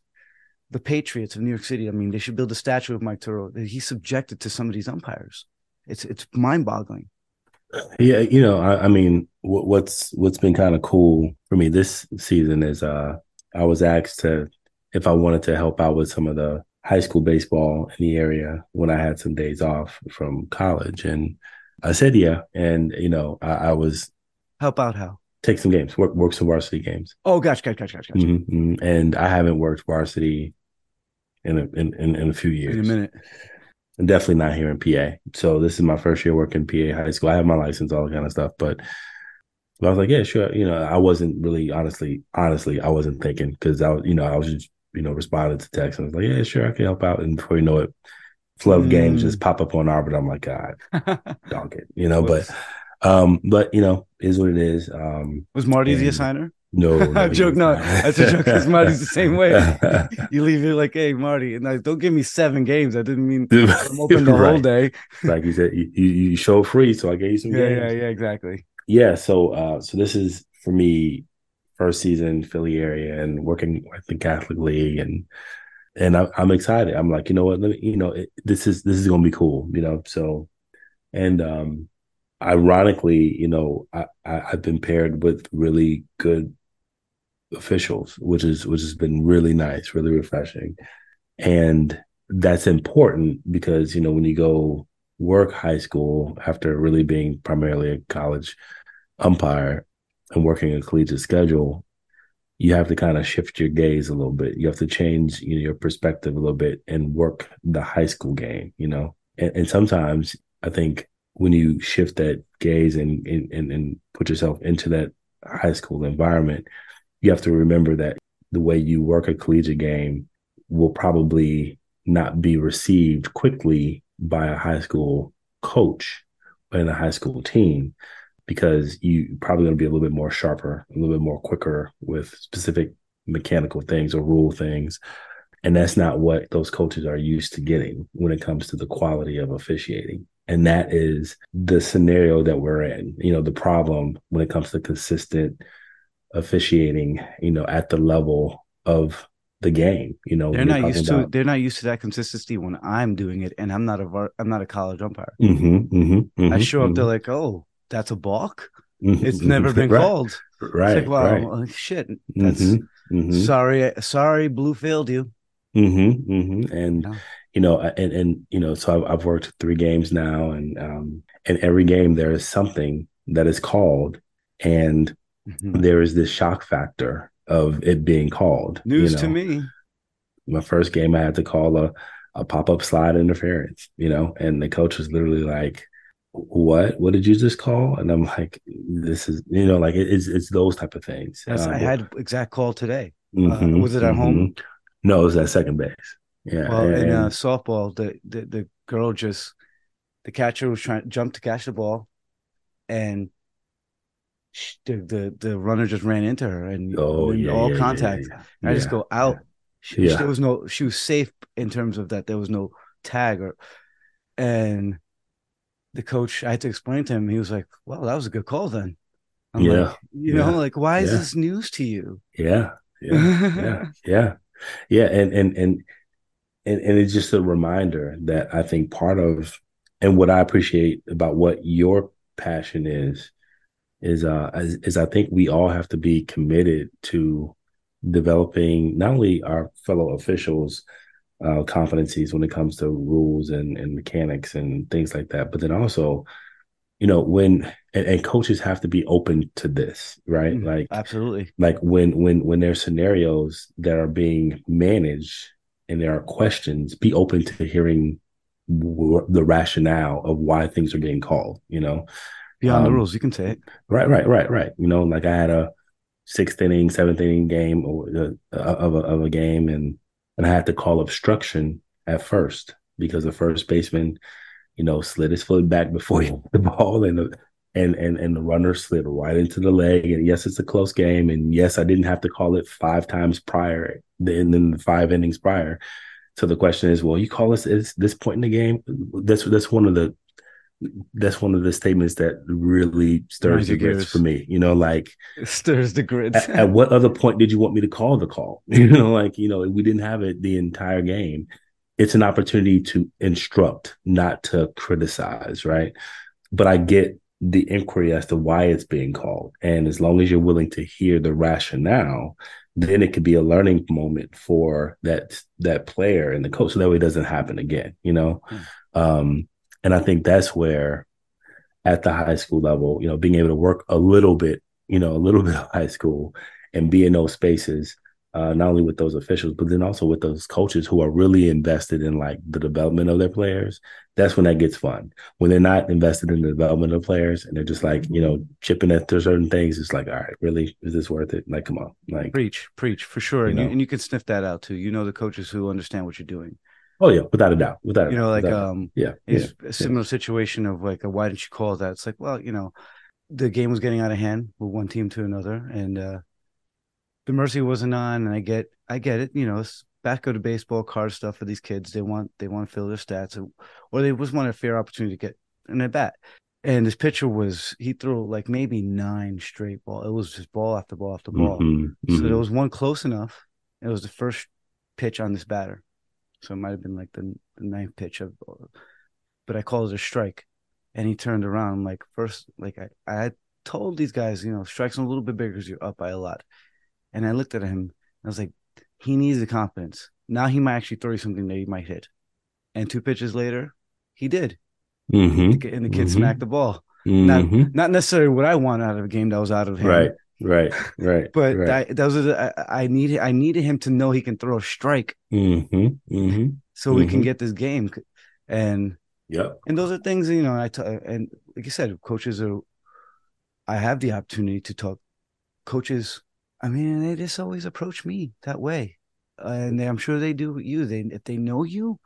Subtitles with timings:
[0.70, 1.88] the Patriots of New York City.
[1.88, 3.56] I mean, they should build a statue of Mike Turo.
[3.66, 5.46] He's subjected to some of these umpires.
[5.86, 7.08] It's it's mind boggling.
[7.98, 12.06] Yeah, you know, I, I mean, what's what's been kind of cool for me this
[12.18, 13.16] season is uh
[13.54, 14.48] I was asked to
[14.92, 18.16] if I wanted to help out with some of the high school baseball in the
[18.16, 21.36] area when I had some days off from college, and
[21.82, 24.10] I said yeah, and you know, I, I was
[24.60, 27.14] help out how take some games, work work some varsity games.
[27.24, 28.12] Oh, gotcha, gotcha, gotcha, gotcha.
[28.12, 28.84] Mm-hmm, mm-hmm.
[28.84, 30.54] And I haven't worked varsity
[31.44, 32.76] in a in, in, in a few years.
[32.76, 33.12] In a minute.
[33.98, 35.16] And definitely not here in PA.
[35.34, 37.30] So this is my first year working PA high school.
[37.30, 38.52] I have my license, all that kind of stuff.
[38.56, 38.80] But
[39.82, 40.54] I was like, yeah, sure.
[40.54, 44.24] You know, I wasn't really honestly, honestly, I wasn't thinking because I was, you know,
[44.24, 46.72] I was just, you know, responding to text and I was like, yeah, sure, I
[46.72, 47.20] can help out.
[47.20, 47.94] And before you know it,
[48.58, 48.90] flood mm.
[48.90, 50.14] games just pop up on Arbor.
[50.14, 50.74] I'm like, God,
[51.48, 52.22] dog it, you know.
[52.22, 52.48] but,
[53.02, 54.90] um, but you know, is what it is.
[54.90, 56.50] Um, was Marty the assigner?
[56.72, 57.56] No, no joke.
[57.56, 58.44] No, that's a joke.
[58.44, 59.52] Because Marty's the same way.
[60.30, 62.94] you leave it like, "Hey, Marty," and I don't give me seven games.
[62.94, 64.50] I didn't mean I'm open the right.
[64.50, 64.92] whole day.
[65.24, 67.78] like you said, you, you show free, so I gave you some yeah, games.
[67.78, 68.66] Yeah, yeah, exactly.
[68.86, 69.14] Yeah.
[69.14, 71.24] So, uh, so this is for me
[71.76, 75.24] first season Philly area and working with the Catholic League and
[75.96, 76.94] and I, am excited.
[76.94, 77.60] I'm like, you know what?
[77.60, 79.68] Me, you know, it, this is this is gonna be cool.
[79.72, 80.48] You know, so
[81.12, 81.88] and um
[82.42, 86.54] ironically, you know, I, I have been paired with really good
[87.54, 90.76] officials, which is which has been really nice, really refreshing.
[91.38, 94.86] And that's important because, you know, when you go
[95.18, 98.56] work high school after really being primarily a college
[99.18, 99.86] umpire
[100.30, 101.84] and working a collegiate schedule,
[102.58, 104.56] you have to kind of shift your gaze a little bit.
[104.56, 108.06] You have to change you know, your perspective a little bit and work the high
[108.06, 109.14] school game, you know.
[109.38, 114.60] And, and sometimes I think when you shift that gaze and, and and put yourself
[114.62, 115.12] into that
[115.44, 116.66] high school environment,
[117.20, 118.18] you have to remember that
[118.52, 120.28] the way you work a collegiate game
[120.68, 126.24] will probably not be received quickly by a high school coach
[126.72, 127.94] and a high school team
[128.46, 131.40] because you probably going to be a little bit more sharper, a little bit more
[131.40, 132.92] quicker with specific
[133.26, 134.98] mechanical things or rule things.
[135.62, 138.86] And that's not what those coaches are used to getting when it comes to the
[138.86, 140.26] quality of officiating.
[140.46, 143.14] And that is the scenario that we're in.
[143.18, 145.60] You know, the problem when it comes to consistent
[146.32, 149.28] officiating, you know, at the level of
[149.60, 150.18] the game.
[150.24, 151.22] You know, they're not used about...
[151.22, 154.28] to they're not used to that consistency when I'm doing it, and I'm not a
[154.38, 155.34] I'm not a college umpire.
[155.40, 157.10] Mm-hmm, mm-hmm, mm-hmm, I show up, they're mm-hmm.
[157.10, 158.70] like, "Oh, that's a balk.
[159.02, 160.00] Mm-hmm, it's never been right.
[160.00, 160.98] called." Right.
[160.98, 161.70] It's like, wow, right.
[161.70, 162.08] shit.
[162.34, 162.62] That's
[163.44, 165.30] sorry, sorry, Blue failed you.
[165.76, 167.14] Mm-hmm, and no.
[167.52, 171.22] you know, and and you know, so I've, I've worked three games now, and um,
[171.46, 174.20] and every game there is something that is called,
[174.60, 175.14] and
[175.48, 175.80] mm-hmm.
[175.80, 178.82] there is this shock factor of it being called.
[178.84, 179.22] News you know?
[179.22, 179.62] to me.
[180.46, 181.92] My first game, I had to call a,
[182.34, 185.84] a pop up slide interference, you know, and the coach was literally like,
[186.32, 190.28] what what did you just call and i'm like this is you know like it's
[190.28, 193.12] it's those type of things That's, Um, I had exact call today.
[193.34, 194.48] mhm, was it at home?
[194.48, 194.60] mhm.
[195.02, 195.94] no it was at second base
[196.44, 199.54] yeah Well, in uh, softball, the, the the girl just
[200.24, 202.08] the catcher was trying to jump to catch the ball,
[202.88, 203.30] and
[204.86, 208.28] the, the the runner just ran into her and, oh yeah all yeah, contact.
[208.28, 209.44] yeah, And I just go out.
[209.80, 210.66] She, there was no.
[210.66, 212.26] She was safe in terms of that.
[212.26, 212.72] There was no
[213.04, 213.56] tag or,
[214.38, 214.98] and
[215.94, 216.44] the coach.
[216.44, 217.28] I had to explain to him.
[217.28, 218.96] He was like, "Well, that was a good call then."
[219.54, 219.68] I'm Yeah.
[219.68, 222.22] like, you know, like why is this news to you?
[222.36, 224.34] yeah yeah yeah yeah
[224.88, 225.84] yeah and and and
[226.66, 229.60] and, and it's just a reminder that i think part of
[230.00, 233.32] and what i appreciate about what your passion is
[234.00, 237.54] is uh is, is i think we all have to be committed to
[238.10, 240.84] developing not only our fellow officials
[241.44, 245.60] uh competencies when it comes to rules and and mechanics and things like that but
[245.60, 246.24] then also
[247.00, 250.64] you know when and, and coaches have to be open to this right Mhm.
[250.64, 251.52] like Absolutely.
[251.58, 255.48] like when when when there's scenarios that are being managed
[255.88, 258.20] and there are questions be open to hearing
[258.68, 262.06] w- the rationale of why things are being called you know
[262.60, 263.60] Beyond the Um, rules, you can say it.
[263.88, 264.72] right right right right.
[264.78, 265.70] You know like i had a
[266.24, 268.08] sixth inning seventh inning game or
[268.52, 269.98] uh, of a, of a game and
[270.36, 274.18] and i had to call obstruction at first because the first baseman
[274.76, 277.32] you know slid his foot back before he hit the ball and the
[277.74, 280.04] and and and the runner slid right into the leg.
[280.10, 283.06] And yes it's a close game and yes i didn't have to call it five
[283.06, 285.78] times prior than then the five innings prior.
[286.38, 288.82] So the question is well you call us at this point in the game
[289.22, 290.14] that's that's one of the
[291.14, 295.10] that's one of the statements that really stirs the grits for me you know like
[295.36, 296.36] It stirs the grids.
[296.36, 298.62] at, at what other point did you want me to call the call?
[298.68, 301.48] You know, like, you know, we didn't have it the entire game.
[301.96, 305.92] It's an opportunity to instruct, not to criticize, right?
[306.52, 309.54] But I get the inquiry as to why it's being called.
[309.60, 312.36] And as long as you're willing to hear the rationale,
[312.76, 316.78] then it could be a learning moment for that that player and the coach so
[316.78, 318.42] that way it doesn't happen again, you know?
[318.44, 318.56] Hmm.
[318.94, 319.48] Um,
[319.84, 321.06] and I think that's where
[321.84, 324.98] at the high school level, you know, being able to work a little bit, you
[324.98, 326.34] know, a little bit of high school
[326.74, 327.96] and be in those spaces,
[328.34, 331.48] uh, not only with those officials, but then also with those coaches who are really
[331.48, 333.80] invested in like the development of their players.
[334.16, 335.12] That's when that gets fun.
[335.38, 338.44] When they're not invested in the development of players and they're just like, you know,
[338.60, 341.44] chipping at certain things, it's like, all right, really, is this worth it?
[341.48, 343.46] Like, come on, like, preach, preach for sure.
[343.46, 344.74] You and, you, and you can sniff that out too.
[344.74, 346.58] You know the coaches who understand what you're doing.
[347.00, 348.12] Oh yeah, without a doubt, without a doubt.
[348.12, 351.42] You know, like um, yeah, yeah, it's a similar situation of like, a, why didn't
[351.42, 351.92] you call that?
[351.92, 352.72] It's like, well, you know,
[353.30, 356.18] the game was getting out of hand with one team to another, and uh
[357.28, 358.26] the mercy wasn't on.
[358.26, 359.30] And I get, I get it.
[359.34, 361.92] You know, it's back of the baseball card stuff for these kids.
[361.92, 363.50] They want, they want to fill their stats, or,
[363.92, 365.36] or they just want a fair opportunity to get
[365.68, 366.14] an at bat.
[366.64, 370.02] And this pitcher was, he threw like maybe nine straight ball.
[370.02, 371.60] It was just ball after ball after ball.
[371.60, 372.22] Mhm, So mhm.
[372.22, 373.44] there was one close enough.
[373.82, 374.48] It was the first
[374.96, 375.82] pitch on this batter.
[376.42, 378.32] So it might have been like the, the ninth pitch of,
[379.46, 380.46] but I called it a strike.
[380.94, 381.72] And he turned around.
[381.74, 385.06] I'm like, first, like I, I had told these guys, you know, strikes are a
[385.06, 386.42] little bit bigger because you're up by a lot.
[387.12, 387.92] And I looked at him and
[388.24, 388.52] I was like,
[388.98, 390.10] he needs the confidence.
[390.28, 392.08] Now he might actually throw you something that he might hit.
[392.74, 393.74] And two pitches later,
[394.14, 394.58] he did.
[395.12, 396.10] Mhm, And the kid Mhm.
[396.10, 396.84] smacked the ball.
[397.06, 397.74] mhm.
[397.74, 399.86] Not necessarily what I want out of a game that was out of him.
[399.86, 401.66] right, right, right, But right.
[401.66, 404.58] that, that was a, I, I needed I needed him to know he can throw
[404.58, 406.48] a strike mm-hmm, mm-hmm.
[406.74, 407.24] so we can Mhm.
[407.24, 407.90] get this game.
[408.48, 408.96] And
[409.28, 410.58] yeah, and those are things you know.
[410.58, 412.60] I t- and like you said, coaches are.
[413.66, 415.00] I have the opportunity to talk.
[415.66, 416.22] Coaches,
[416.62, 418.98] I mean, they just always approach me that way,
[419.38, 420.86] and I'm sure they do with you.
[420.86, 422.00] They if they know you,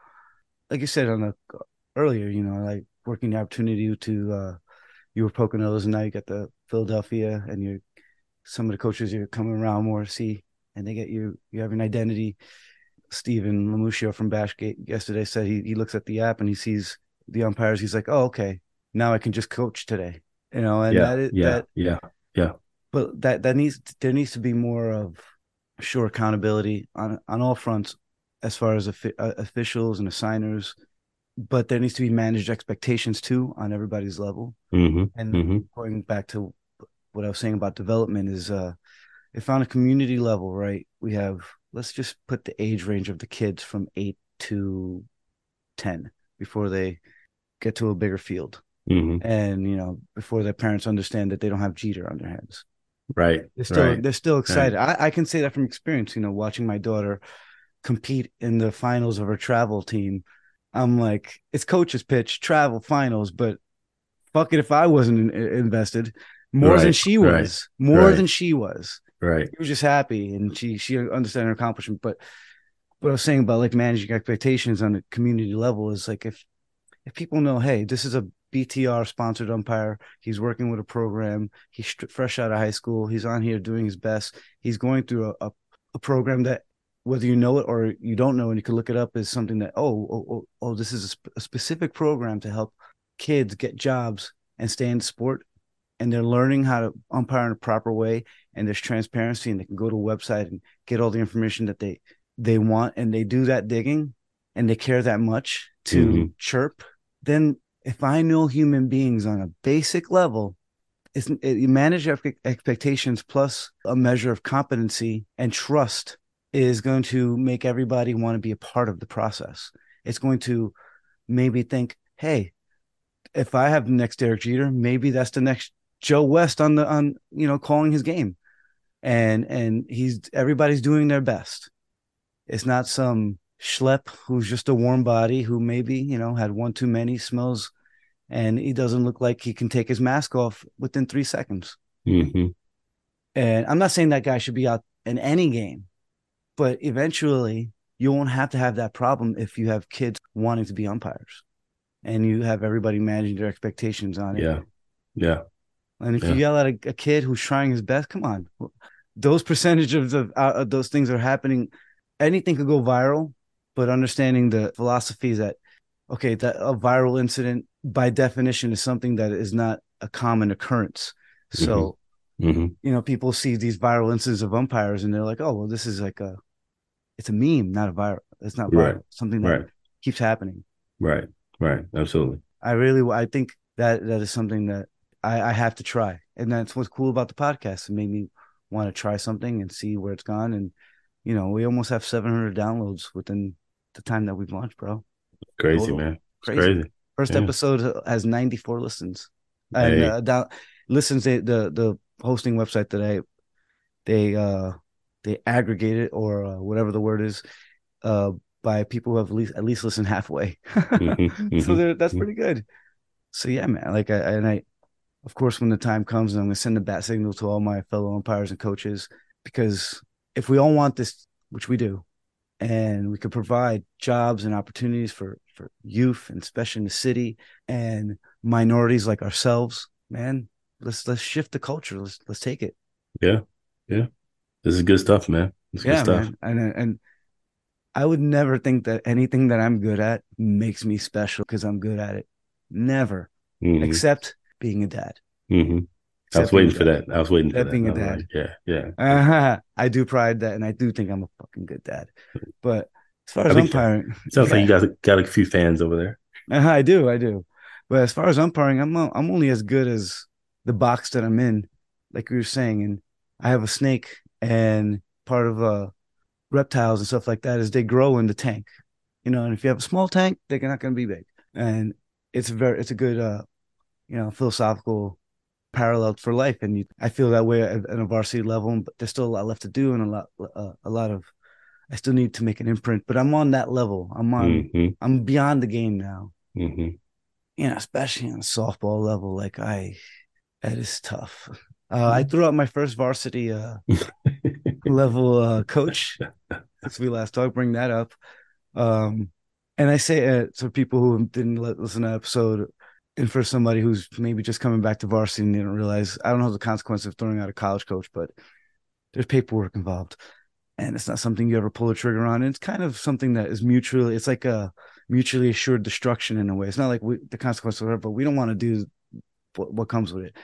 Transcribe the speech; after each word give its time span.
like 0.71 0.81
you 0.81 0.87
said 0.89 1.09
on 1.09 1.21
the 1.23 1.35
earlier, 1.97 2.29
you 2.29 2.43
know, 2.43 2.65
like 2.65 2.85
working 3.07 3.31
the 3.31 3.39
opportunity 3.39 3.95
to. 3.97 4.33
uh 4.33 4.55
You 5.15 5.25
were 5.25 5.31
Poconos, 5.31 5.85
and 5.85 5.93
now 5.93 6.03
you 6.03 6.11
got 6.13 6.27
the 6.27 6.51
Philadelphia, 6.69 7.45
and 7.49 7.63
you're 7.63 7.81
some 8.45 8.67
of 8.67 8.73
the 8.73 8.79
coaches 8.79 9.13
you're 9.13 9.27
coming 9.27 9.53
around 9.53 9.85
more 9.85 10.05
see, 10.07 10.45
and 10.75 10.87
they 10.87 10.95
get 10.95 11.09
you. 11.09 11.39
You 11.51 11.61
have 11.61 11.73
an 11.73 11.81
identity. 11.81 12.37
Stephen 13.11 13.69
Lamuscio 13.69 14.15
from 14.15 14.31
Bathgate 14.31 14.77
yesterday 14.87 15.25
said 15.25 15.47
he, 15.47 15.61
he 15.63 15.75
looks 15.75 15.95
at 15.95 16.07
the 16.07 16.21
app 16.21 16.41
and 16.41 16.49
he 16.49 16.55
sees 16.55 16.99
the 17.29 17.45
umpires. 17.45 17.79
He's 17.79 17.95
like, 17.95 18.09
oh, 18.09 18.25
okay, 18.25 18.61
now 18.95 19.13
I 19.13 19.19
can 19.19 19.33
just 19.33 19.51
coach 19.51 19.85
today. 19.85 20.23
You 20.53 20.63
know, 20.63 20.83
and 20.83 20.95
yeah, 20.95 21.01
that 21.03 21.19
is 21.19 21.31
yeah, 21.35 21.51
that, 21.51 21.67
yeah. 21.75 21.99
Yeah. 22.35 22.53
But 22.91 23.21
that 23.23 23.43
that 23.43 23.57
needs 23.57 23.81
there 24.01 24.13
needs 24.13 24.33
to 24.33 24.39
be 24.39 24.53
more 24.53 24.91
of 24.91 25.17
sure 25.81 26.07
accountability 26.07 26.89
on 26.95 27.19
on 27.29 27.43
all 27.43 27.55
fronts 27.55 27.97
as 28.43 28.57
far 28.57 28.75
as 28.75 28.89
uh, 28.89 28.93
officials 29.19 29.99
and 29.99 30.09
assigners. 30.09 30.75
But 31.39 31.69
there 31.69 31.81
needs 31.81 31.95
to 31.95 32.03
be 32.03 32.11
managed 32.11 32.51
expectations 32.51 33.23
too 33.23 33.55
on 33.57 33.73
everybody's 33.73 34.19
level. 34.19 34.55
Mm-hmm, 34.75 35.05
And 35.19 35.35
mm-hmm. 35.35 35.59
going 35.75 36.03
back 36.03 36.27
to 36.29 36.53
what 37.13 37.25
I 37.25 37.29
was 37.29 37.39
saying 37.39 37.55
about 37.55 37.77
development 37.77 38.29
is 38.29 38.51
uh 38.51 38.73
if 39.35 39.49
on 39.49 39.63
a 39.63 39.67
community 39.67 40.19
level, 40.19 40.53
right, 40.53 40.87
we 41.01 41.15
have 41.15 41.41
let's 41.73 41.93
just 41.93 42.17
put 42.27 42.45
the 42.45 42.61
age 42.63 42.85
range 42.85 43.09
of 43.09 43.19
the 43.19 43.27
kids 43.27 43.63
from 43.63 43.89
eight 43.97 44.19
to 44.41 45.05
ten 45.77 46.11
before 46.39 46.69
they 46.69 46.99
get 47.61 47.77
to 47.77 47.91
a 47.91 47.95
bigger 47.95 48.19
field. 48.19 48.61
Mm-hmm. 48.91 49.27
And 49.27 49.69
you 49.69 49.77
know, 49.77 50.01
before 50.15 50.43
their 50.43 50.53
parents 50.53 50.87
understand 50.87 51.33
that 51.33 51.41
they 51.41 51.49
don't 51.49 51.61
have 51.61 51.75
Jeter 51.75 52.11
on 52.11 52.19
their 52.19 52.29
hands. 52.29 52.65
Right. 53.15 53.43
They're 53.57 53.65
still 53.65 53.87
right. 53.87 54.03
they're 54.03 54.13
still 54.13 54.39
excited. 54.39 54.77
I, 54.77 54.97
I 54.99 55.11
can 55.11 55.27
say 55.27 55.43
that 55.43 55.53
from 55.53 55.65
experience, 55.65 56.17
you 56.17 56.23
know, 56.23 56.33
watching 56.33 56.67
my 56.67 56.79
daughter 56.79 57.21
compete 57.83 58.31
in 58.41 58.59
the 58.59 58.73
finals 58.73 59.19
of 59.19 59.27
her 59.27 59.37
travel 59.37 59.83
team. 59.83 60.25
I'm 60.75 60.99
like, 60.99 61.35
it's 61.53 61.65
coach's 61.65 62.03
pitch, 62.03 62.41
travel 62.41 62.81
finals, 62.81 63.31
but 63.31 63.59
fuck 64.33 64.53
it 64.53 64.59
if 64.59 64.73
I 64.73 64.87
wasn't 64.87 65.35
invested 65.35 66.15
more 66.53 66.75
right, 66.75 66.83
than 66.83 66.93
she 66.93 67.19
was, 67.19 67.69
right, 67.79 67.87
more 67.87 68.07
right. 68.07 68.17
than 68.17 68.27
she 68.27 68.53
was. 68.53 69.01
Right. 69.21 69.49
She 69.49 69.57
was 69.59 69.69
just 69.69 69.83
happy 69.83 70.35
and 70.35 70.57
she 70.57 70.79
she 70.79 70.99
understood 70.99 71.45
her 71.45 71.53
accomplishment. 71.53 72.03
But 72.03 72.17
what 73.01 73.11
I 73.11 73.13
was 73.13 73.23
saying 73.23 73.41
about 73.41 73.61
like 73.61 73.75
managing 73.75 74.11
expectations 74.11 74.83
on 74.83 74.97
a 74.97 75.03
community 75.11 75.55
level 75.55 75.91
is 75.91 76.09
like 76.09 76.27
if 76.27 76.45
if 77.05 77.15
people 77.15 77.41
know, 77.41 77.59
hey, 77.59 77.85
this 77.85 78.05
is 78.05 78.15
a 78.15 78.27
BTR 78.53 79.07
sponsored 79.07 79.51
umpire. 79.51 79.99
He's 80.21 80.41
working 80.41 80.71
with 80.71 80.79
a 80.79 80.85
program. 80.85 81.51
He's 81.71 81.95
fresh 82.11 82.39
out 82.39 82.53
of 82.53 82.59
high 82.59 82.71
school. 82.71 83.07
He's 83.07 83.25
on 83.25 83.43
here 83.43 83.59
doing 83.59 83.85
his 83.85 83.97
best. 83.97 84.37
He's 84.61 84.79
going 84.79 85.05
through 85.05 85.31
a, 85.41 85.47
a, 85.47 85.51
a 85.95 85.99
program 85.99 86.45
that, 86.45 86.63
whether 87.05 87.27
you 87.27 87.35
know 87.35 87.59
it 87.59 87.65
or 87.67 87.95
you 87.99 88.15
don't 88.15 88.37
know, 88.37 88.51
and 88.51 88.59
you 88.59 88.63
can 88.63 88.77
look 88.77 88.91
it 88.91 88.97
up, 88.97 89.17
is 89.17 89.29
something 89.29 89.59
that, 89.59 89.73
oh, 89.75 90.07
oh, 90.11 90.27
oh, 90.31 90.45
oh 90.61 90.75
this 90.75 90.93
is 90.93 91.05
a, 91.05 91.09
sp- 91.11 91.35
a 91.37 91.41
specific 91.41 91.93
program 91.95 92.39
to 92.41 92.51
help 92.51 92.73
kids 93.19 93.57
get 93.57 93.75
jobs 93.75 94.33
and 94.59 94.71
stay 94.71 94.89
in 94.89 95.01
sport. 95.01 95.45
And 96.03 96.13
they're 96.13 96.23
learning 96.23 96.65
how 96.65 96.81
to 96.81 96.93
umpire 97.11 97.47
in 97.47 97.53
a 97.53 97.57
proper 97.57 97.93
way. 97.93 98.25
And 98.55 98.67
there's 98.67 98.81
transparency, 98.81 99.51
and 99.51 99.61
they 99.61 99.65
can 99.65 99.77
go 99.77 99.89
to 99.89 99.97
a 99.97 100.17
website 100.17 100.49
and 100.49 100.61
get 100.87 101.01
all 101.01 101.11
the 101.11 101.21
information 101.21 101.67
that 101.67 101.79
they 101.79 102.01
they 102.37 102.59
want. 102.59 102.95
And 102.97 103.15
they 103.15 103.25
do 103.25 103.45
that 103.47 103.69
digging, 103.69 104.15
and 104.55 104.69
they 104.69 104.77
care 104.77 105.03
that 105.03 105.21
much 105.21 105.71
to 105.87 106.07
mm-hmm. 106.07 106.27
chirp. 106.39 106.85
Then 107.23 107.57
if 107.85 108.03
I 108.03 108.23
know 108.23 108.47
human 108.47 108.89
beings 108.89 109.27
on 109.27 109.41
a 109.41 109.51
basic 109.63 110.11
level, 110.11 110.57
it's, 111.15 111.29
it, 111.29 111.59
you 111.59 111.69
manage 111.69 112.07
your 112.07 112.19
expectations 112.45 113.23
plus 113.23 113.71
a 113.85 113.95
measure 113.95 114.33
of 114.33 114.43
competency 114.43 115.27
and 115.37 115.53
trust 115.53 116.19
is 116.53 116.81
going 116.81 117.03
to 117.03 117.37
make 117.37 117.65
everybody 117.65 118.15
want 118.15 118.35
to 118.35 118.41
be 118.41 118.51
a 118.51 118.57
part 118.57 118.89
of 118.89 119.01
the 119.01 119.07
process. 119.07 119.71
It's 120.05 120.19
going 120.19 120.41
to 120.41 120.73
maybe 121.29 121.63
think, 121.63 121.97
hey, 122.17 122.53
if 123.35 123.55
I 123.55 123.69
have 123.69 123.87
the 123.87 123.93
next 123.93 124.19
Derek 124.19 124.43
Jeter, 124.43 124.71
maybe 124.71 125.11
that's 125.11 125.31
the 125.31 125.41
next 125.41 125.73
Joe 126.03 126.25
West 126.25 126.61
on 126.61 126.75
the 126.75 126.87
on 126.87 127.15
you 127.31 127.47
know 127.47 127.59
calling 127.59 127.93
his 127.93 128.03
game, 128.03 128.37
and 129.03 129.47
and 129.47 129.87
he's 129.89 130.21
everybody's 130.35 130.83
doing 130.83 131.09
their 131.09 131.21
best. 131.21 131.71
It's 132.49 132.67
not 132.67 132.89
some 132.89 133.39
Schlep, 133.61 134.09
who's 134.27 134.49
just 134.49 134.69
a 134.69 134.75
warm 134.75 135.05
body, 135.05 135.43
who 135.43 135.61
maybe 135.61 135.97
you 135.97 136.19
know 136.19 136.35
had 136.35 136.51
one 136.51 136.73
too 136.73 136.89
many, 136.89 137.17
smells, 137.17 137.71
and 138.29 138.59
he 138.59 138.73
doesn't 138.73 139.05
look 139.05 139.21
like 139.21 139.41
he 139.41 139.55
can 139.55 139.69
take 139.69 139.89
his 139.89 140.01
mask 140.01 140.35
off 140.35 140.65
within 140.79 141.07
three 141.07 141.25
seconds. 141.25 141.79
Mm-hmm. 142.07 142.49
And 143.37 143.67
I'm 143.67 143.79
not 143.79 143.93
saying 143.93 144.09
that 144.09 144.25
guy 144.25 144.39
should 144.39 144.55
be 144.55 144.67
out 144.67 144.83
in 145.07 145.19
any 145.19 145.51
game, 145.51 145.85
but 146.57 146.79
eventually 146.83 147.71
you 147.99 148.13
won't 148.13 148.31
have 148.31 148.51
to 148.51 148.59
have 148.59 148.77
that 148.77 148.93
problem 148.93 149.37
if 149.39 149.57
you 149.57 149.69
have 149.69 149.89
kids 149.89 150.19
wanting 150.35 150.65
to 150.65 150.75
be 150.75 150.89
umpires, 150.89 151.45
and 152.03 152.27
you 152.27 152.43
have 152.43 152.65
everybody 152.65 152.99
managing 152.99 153.37
their 153.37 153.47
expectations 153.47 154.19
on 154.19 154.37
it. 154.37 154.43
Yeah, 154.43 154.61
yeah. 155.15 155.43
And 156.03 156.17
if 156.17 156.23
yeah. 156.23 156.31
you 156.31 156.35
yell 156.37 156.59
at 156.59 156.67
a, 156.67 156.79
a, 156.87 156.93
kid 156.93 157.25
who's 157.25 157.41
trying 157.41 157.71
his 157.71 157.83
best, 157.83 158.09
come 158.09 158.25
on, 158.25 158.49
those 159.15 159.43
percentages 159.43 160.15
of, 160.15 160.31
of 160.33 160.69
those 160.69 160.89
things 160.89 161.11
are 161.11 161.19
happening. 161.19 161.69
Anything 162.19 162.57
could 162.57 162.67
go 162.67 162.83
viral 162.83 163.33
but 163.75 163.89
understanding 163.89 164.51
the 164.51 164.73
philosophies 164.75 165.39
that 165.39 165.57
okay 166.11 166.35
that 166.35 166.57
a 166.57 166.75
viral 166.75 167.19
incident 167.19 167.67
by 167.85 168.11
definition 168.11 168.73
is 168.73 168.83
something 168.83 169.17
that 169.17 169.33
is 169.33 169.53
not 169.53 169.81
a 170.01 170.09
common 170.09 170.51
occurrence 170.51 171.15
so 171.53 171.97
mm-hmm. 172.41 172.51
Mm-hmm. 172.51 172.67
you 172.83 172.93
know 172.93 173.03
people 173.03 173.33
see 173.33 173.57
these 173.57 173.79
viral 173.79 174.13
incidents 174.13 174.43
of 174.43 174.55
umpires 174.55 175.05
and 175.05 175.13
they're 175.13 175.25
like 175.25 175.41
oh 175.41 175.53
well 175.53 175.69
this 175.69 175.87
is 175.87 176.01
like 176.01 176.21
a 176.21 176.37
it's 177.19 177.29
a 177.29 177.33
meme 177.33 177.73
not 177.73 177.89
a 177.89 177.93
viral 177.93 178.19
it's 178.41 178.59
not 178.59 178.71
viral 178.71 178.95
right. 178.95 179.05
something 179.11 179.43
that 179.43 179.51
right. 179.51 179.69
keeps 180.03 180.19
happening 180.19 180.65
right 181.01 181.29
right 181.61 181.85
absolutely 181.97 182.39
i 182.63 182.73
really 182.73 183.09
i 183.13 183.27
think 183.27 183.53
that 183.77 184.05
that 184.07 184.21
is 184.21 184.31
something 184.31 184.67
that 184.67 184.87
i 185.23 185.41
i 185.41 185.53
have 185.53 185.75
to 185.75 185.83
try 185.83 186.21
and 186.37 186.51
that's 186.51 186.75
what's 186.75 186.89
cool 186.89 187.11
about 187.11 187.29
the 187.29 187.35
podcast 187.35 187.89
it 187.89 187.93
made 187.93 188.11
me 188.11 188.29
want 188.71 188.89
to 188.89 188.93
try 188.93 189.17
something 189.17 189.61
and 189.61 189.71
see 189.71 189.97
where 189.97 190.13
it's 190.13 190.23
gone 190.23 190.53
and 190.53 190.73
you 191.25 191.35
know 191.35 191.49
we 191.49 191.65
almost 191.65 191.91
have 191.91 192.05
700 192.05 192.57
downloads 192.57 193.09
within 193.15 193.55
the 193.95 194.03
time 194.03 194.27
that 194.27 194.35
we've 194.35 194.53
launched, 194.53 194.77
bro. 194.77 195.05
Crazy, 195.61 195.79
Total. 195.79 195.97
man. 195.97 196.19
Crazy. 196.43 196.61
crazy. 196.61 196.93
First 197.17 197.33
yeah. 197.33 197.41
episode 197.41 198.01
has 198.07 198.25
94 198.25 198.81
listens. 198.81 199.29
And 199.75 199.95
hey. 199.95 200.09
uh, 200.09 200.21
down 200.21 200.47
listens 200.89 201.25
they, 201.25 201.39
the 201.39 201.71
the 201.71 201.99
hosting 202.21 202.57
website 202.57 202.91
that 202.91 203.03
I 203.03 203.21
they 204.05 204.37
uh 204.37 204.73
they 205.25 205.39
aggregate 205.47 205.97
it 205.97 206.11
or 206.13 206.45
uh, 206.45 206.57
whatever 206.57 206.93
the 206.93 207.01
word 207.01 207.23
is 207.23 207.43
uh 208.03 208.33
by 208.63 208.85
people 208.85 209.13
who 209.13 209.19
have 209.19 209.31
at 209.31 209.35
least 209.35 209.55
at 209.57 209.65
least 209.65 209.85
listened 209.85 210.09
halfway. 210.09 210.59
mm-hmm, 210.67 211.59
so 211.61 211.75
mm-hmm, 211.75 211.99
that's 211.99 212.15
pretty 212.15 212.35
good. 212.35 212.67
So 213.31 213.49
yeah, 213.49 213.67
man. 213.67 213.93
Like 213.93 214.11
I 214.11 214.17
and 214.17 214.47
I 214.47 214.63
of 215.25 215.35
course 215.35 215.61
when 215.61 215.71
the 215.71 215.77
time 215.77 216.05
comes 216.05 216.35
I'm 216.35 216.45
gonna 216.45 216.55
send 216.55 216.77
a 216.77 216.81
bat 216.81 217.05
signal 217.05 217.33
to 217.35 217.49
all 217.49 217.61
my 217.61 217.83
fellow 217.83 218.15
umpires 218.15 218.51
and 218.51 218.59
coaches 218.59 219.09
because 219.45 220.01
if 220.35 220.49
we 220.49 220.59
all 220.59 220.73
want 220.73 220.97
this, 220.97 221.27
which 221.51 221.69
we 221.69 221.77
do, 221.77 222.05
and 222.61 223.11
we 223.11 223.19
could 223.19 223.33
provide 223.33 223.85
jobs 223.99 224.45
and 224.45 224.55
opportunities 224.55 225.13
for 225.13 225.39
for 225.55 225.71
youth 225.83 226.31
and 226.31 226.43
especially 226.43 226.81
in 226.81 226.85
the 226.85 226.91
city 226.91 227.37
and 227.69 228.17
minorities 228.43 229.07
like 229.07 229.21
ourselves 229.21 229.89
man 230.09 230.49
let's 230.83 231.07
let's 231.09 231.21
shift 231.21 231.53
the 231.53 231.59
culture. 231.59 231.99
Let's 231.99 232.19
let's 232.29 232.41
take 232.41 232.63
it. 232.63 232.77
Yeah. 233.21 233.41
Yeah. 233.89 234.07
This 234.63 234.75
is 234.75 234.83
good 234.83 235.01
stuff 235.01 235.29
man. 235.29 235.53
This 235.73 235.85
yeah, 235.85 236.03
man. 236.05 236.37
and 236.43 236.77
and 236.77 237.01
i 237.95 238.05
would 238.05 238.21
never 238.21 238.59
think 238.59 238.85
that 238.85 239.03
anything 239.07 239.49
that 239.49 239.61
i'm 239.61 239.81
good 239.81 240.01
at 240.01 240.23
makes 240.39 240.85
me 240.85 240.99
special 240.99 241.45
because 241.45 241.65
i'm 241.65 241.81
good 241.81 241.99
at 241.99 242.17
it. 242.17 242.27
Never. 242.71 243.31
Mm-hmm. 243.63 243.85
except 243.85 244.35
being 244.63 244.83
a 244.83 244.87
dad 244.87 245.15
mm-hmm. 245.51 245.81
I 246.35 246.41
was 246.41 246.53
waiting 246.53 246.75
for 246.75 246.85
that. 246.85 247.05
I 247.13 247.19
was 247.19 247.31
waiting 247.31 247.51
for 247.51 247.63
that. 247.63 247.71
Being 247.71 247.89
a 247.89 247.95
dad. 247.95 248.17
Like, 248.19 248.27
yeah, 248.33 248.55
yeah. 248.67 248.91
Uh-huh. 248.97 249.59
I 249.77 249.89
do 249.89 250.05
pride 250.05 250.41
that, 250.41 250.55
and 250.55 250.65
I 250.65 250.73
do 250.73 250.91
think 250.93 251.11
I'm 251.11 251.25
a 251.25 251.29
fucking 251.41 251.67
good 251.67 251.85
dad. 251.85 252.09
But 252.63 252.89
as 253.29 253.35
far 253.35 253.47
as 253.49 253.57
umpiring, 253.57 254.15
sounds 254.31 254.49
yeah. 254.49 254.55
like 254.55 254.63
you 254.63 254.67
got 254.81 255.03
got 255.03 255.19
a 255.19 255.27
few 255.27 255.45
fans 255.45 255.83
over 255.83 255.97
there. 255.97 256.19
Uh-huh, 256.51 256.71
I 256.71 256.83
do, 256.83 257.09
I 257.09 257.19
do. 257.19 257.45
But 257.89 258.01
as 258.01 258.13
far 258.13 258.29
as 258.29 258.39
umpiring, 258.39 258.81
I'm 258.81 258.97
I'm 258.97 259.31
only 259.31 259.51
as 259.51 259.63
good 259.63 259.87
as 259.87 260.27
the 260.65 260.73
box 260.73 261.11
that 261.11 261.25
I'm 261.25 261.39
in, 261.39 261.69
like 262.13 262.31
we 262.31 262.37
were 262.37 262.43
saying. 262.43 262.83
And 262.83 263.03
I 263.41 263.51
have 263.51 263.63
a 263.63 263.69
snake, 263.69 264.17
and 264.41 265.03
part 265.27 265.47
of 265.47 265.63
uh 265.63 265.89
reptiles 266.51 267.01
and 267.01 267.07
stuff 267.07 267.29
like 267.29 267.43
that 267.43 267.61
is 267.61 267.71
they 267.71 267.83
grow 267.83 268.19
in 268.19 268.27
the 268.27 268.35
tank, 268.35 268.67
you 269.25 269.31
know. 269.31 269.45
And 269.45 269.53
if 269.53 269.65
you 269.65 269.69
have 269.69 269.79
a 269.79 269.83
small 269.83 270.09
tank, 270.09 270.39
they're 270.49 270.61
not 270.61 270.81
going 270.81 270.95
to 270.95 270.97
be 270.97 271.07
big. 271.07 271.25
And 271.55 271.93
it's 272.33 272.49
very 272.49 272.81
it's 272.81 272.91
a 272.91 272.95
good 272.95 273.21
uh 273.21 273.43
you 274.09 274.17
know 274.17 274.31
philosophical 274.31 275.19
parallel 275.73 276.15
for 276.15 276.33
life. 276.33 276.59
And 276.63 276.79
you, 276.79 276.85
I 277.01 277.09
feel 277.09 277.31
that 277.31 277.47
way 277.47 277.63
at, 277.63 277.89
at, 277.89 277.99
a 277.99 278.05
varsity 278.05 278.43
level, 278.43 278.81
but 278.81 278.95
there's 278.99 279.11
still 279.11 279.25
a 279.25 279.27
lot 279.27 279.47
left 279.47 279.63
to 279.63 279.69
do 279.69 279.95
and 279.95 280.03
a 280.03 280.07
lot, 280.07 280.27
uh, 280.55 280.73
a 280.85 280.91
lot 280.91 281.11
of, 281.11 281.25
I 281.91 281.97
still 281.97 282.13
need 282.13 282.35
to 282.35 282.45
make 282.45 282.61
an 282.61 282.69
imprint, 282.69 283.05
but 283.07 283.17
I'm 283.17 283.35
on 283.35 283.53
that 283.53 283.71
level. 283.71 284.11
I'm 284.15 284.33
on, 284.35 284.51
mm-hmm. 284.51 284.89
I'm 285.01 285.25
beyond 285.25 285.63
the 285.63 285.67
game 285.67 285.99
now. 285.99 286.33
Mm-hmm. 286.57 286.97
You 287.57 287.69
know, 287.69 287.77
especially 287.77 288.31
on 288.31 288.39
a 288.39 288.43
softball 288.43 289.05
level, 289.05 289.37
like 289.37 289.59
I, 289.59 289.97
that 290.63 290.79
is 290.79 291.01
tough. 291.01 291.49
Uh, 291.91 292.09
I 292.09 292.25
threw 292.25 292.47
out 292.47 292.55
my 292.55 292.65
first 292.65 292.97
varsity 292.97 293.53
uh, 293.53 293.77
level 294.87 295.37
uh, 295.39 295.63
coach 295.65 296.19
since 296.81 296.99
we 296.99 297.11
last 297.11 297.35
talked. 297.35 297.55
Bring 297.55 297.73
that 297.73 297.91
up, 297.91 298.15
um, 298.75 299.29
and 299.77 299.91
I 299.91 299.99
say 299.99 300.27
uh, 300.27 300.47
to 300.57 300.71
people 300.71 301.01
who 301.01 301.27
didn't 301.27 301.57
listen 301.57 302.03
to 302.03 302.09
episode, 302.09 302.73
and 303.17 303.31
for 303.31 303.43
somebody 303.43 303.81
who's 303.81 304.09
maybe 304.19 304.43
just 304.43 304.61
coming 304.61 304.81
back 304.81 305.01
to 305.01 305.07
varsity 305.07 305.43
and 305.43 305.55
didn't 305.55 305.75
realize, 305.75 306.19
I 306.25 306.31
don't 306.31 306.41
know 306.41 306.51
the 306.51 306.59
consequence 306.59 307.07
of 307.07 307.15
throwing 307.17 307.41
out 307.41 307.49
a 307.49 307.53
college 307.53 307.87
coach, 307.87 308.09
but 308.13 308.31
there's 309.13 309.27
paperwork 309.27 309.75
involved, 309.75 310.17
and 310.79 310.97
it's 310.97 311.09
not 311.09 311.19
something 311.19 311.49
you 311.49 311.59
ever 311.59 311.71
pull 311.71 311.89
the 311.89 311.95
trigger 311.95 312.25
on. 312.25 312.37
And 312.37 312.51
it's 312.51 312.59
kind 312.59 312.83
of 312.83 312.97
something 312.97 313.35
that 313.35 313.49
is 313.49 313.63
mutually, 313.63 314.17
it's 314.17 314.27
like 314.27 314.45
a 314.47 314.73
mutually 315.09 315.51
assured 315.51 315.83
destruction 315.83 316.39
in 316.39 316.49
a 316.49 316.55
way. 316.55 316.69
It's 316.69 316.79
not 316.79 316.89
like 316.89 317.03
we, 317.03 317.19
the 317.31 317.37
consequence 317.37 317.81
of 317.83 317.91
it, 317.91 318.01
but 318.01 318.11
we 318.11 318.25
don't 318.25 318.37
want 318.37 318.51
to 318.51 318.55
do 318.55 318.87
what, 319.57 319.73
what 319.75 319.89
comes 319.89 320.13
with 320.13 320.25
it. 320.25 320.37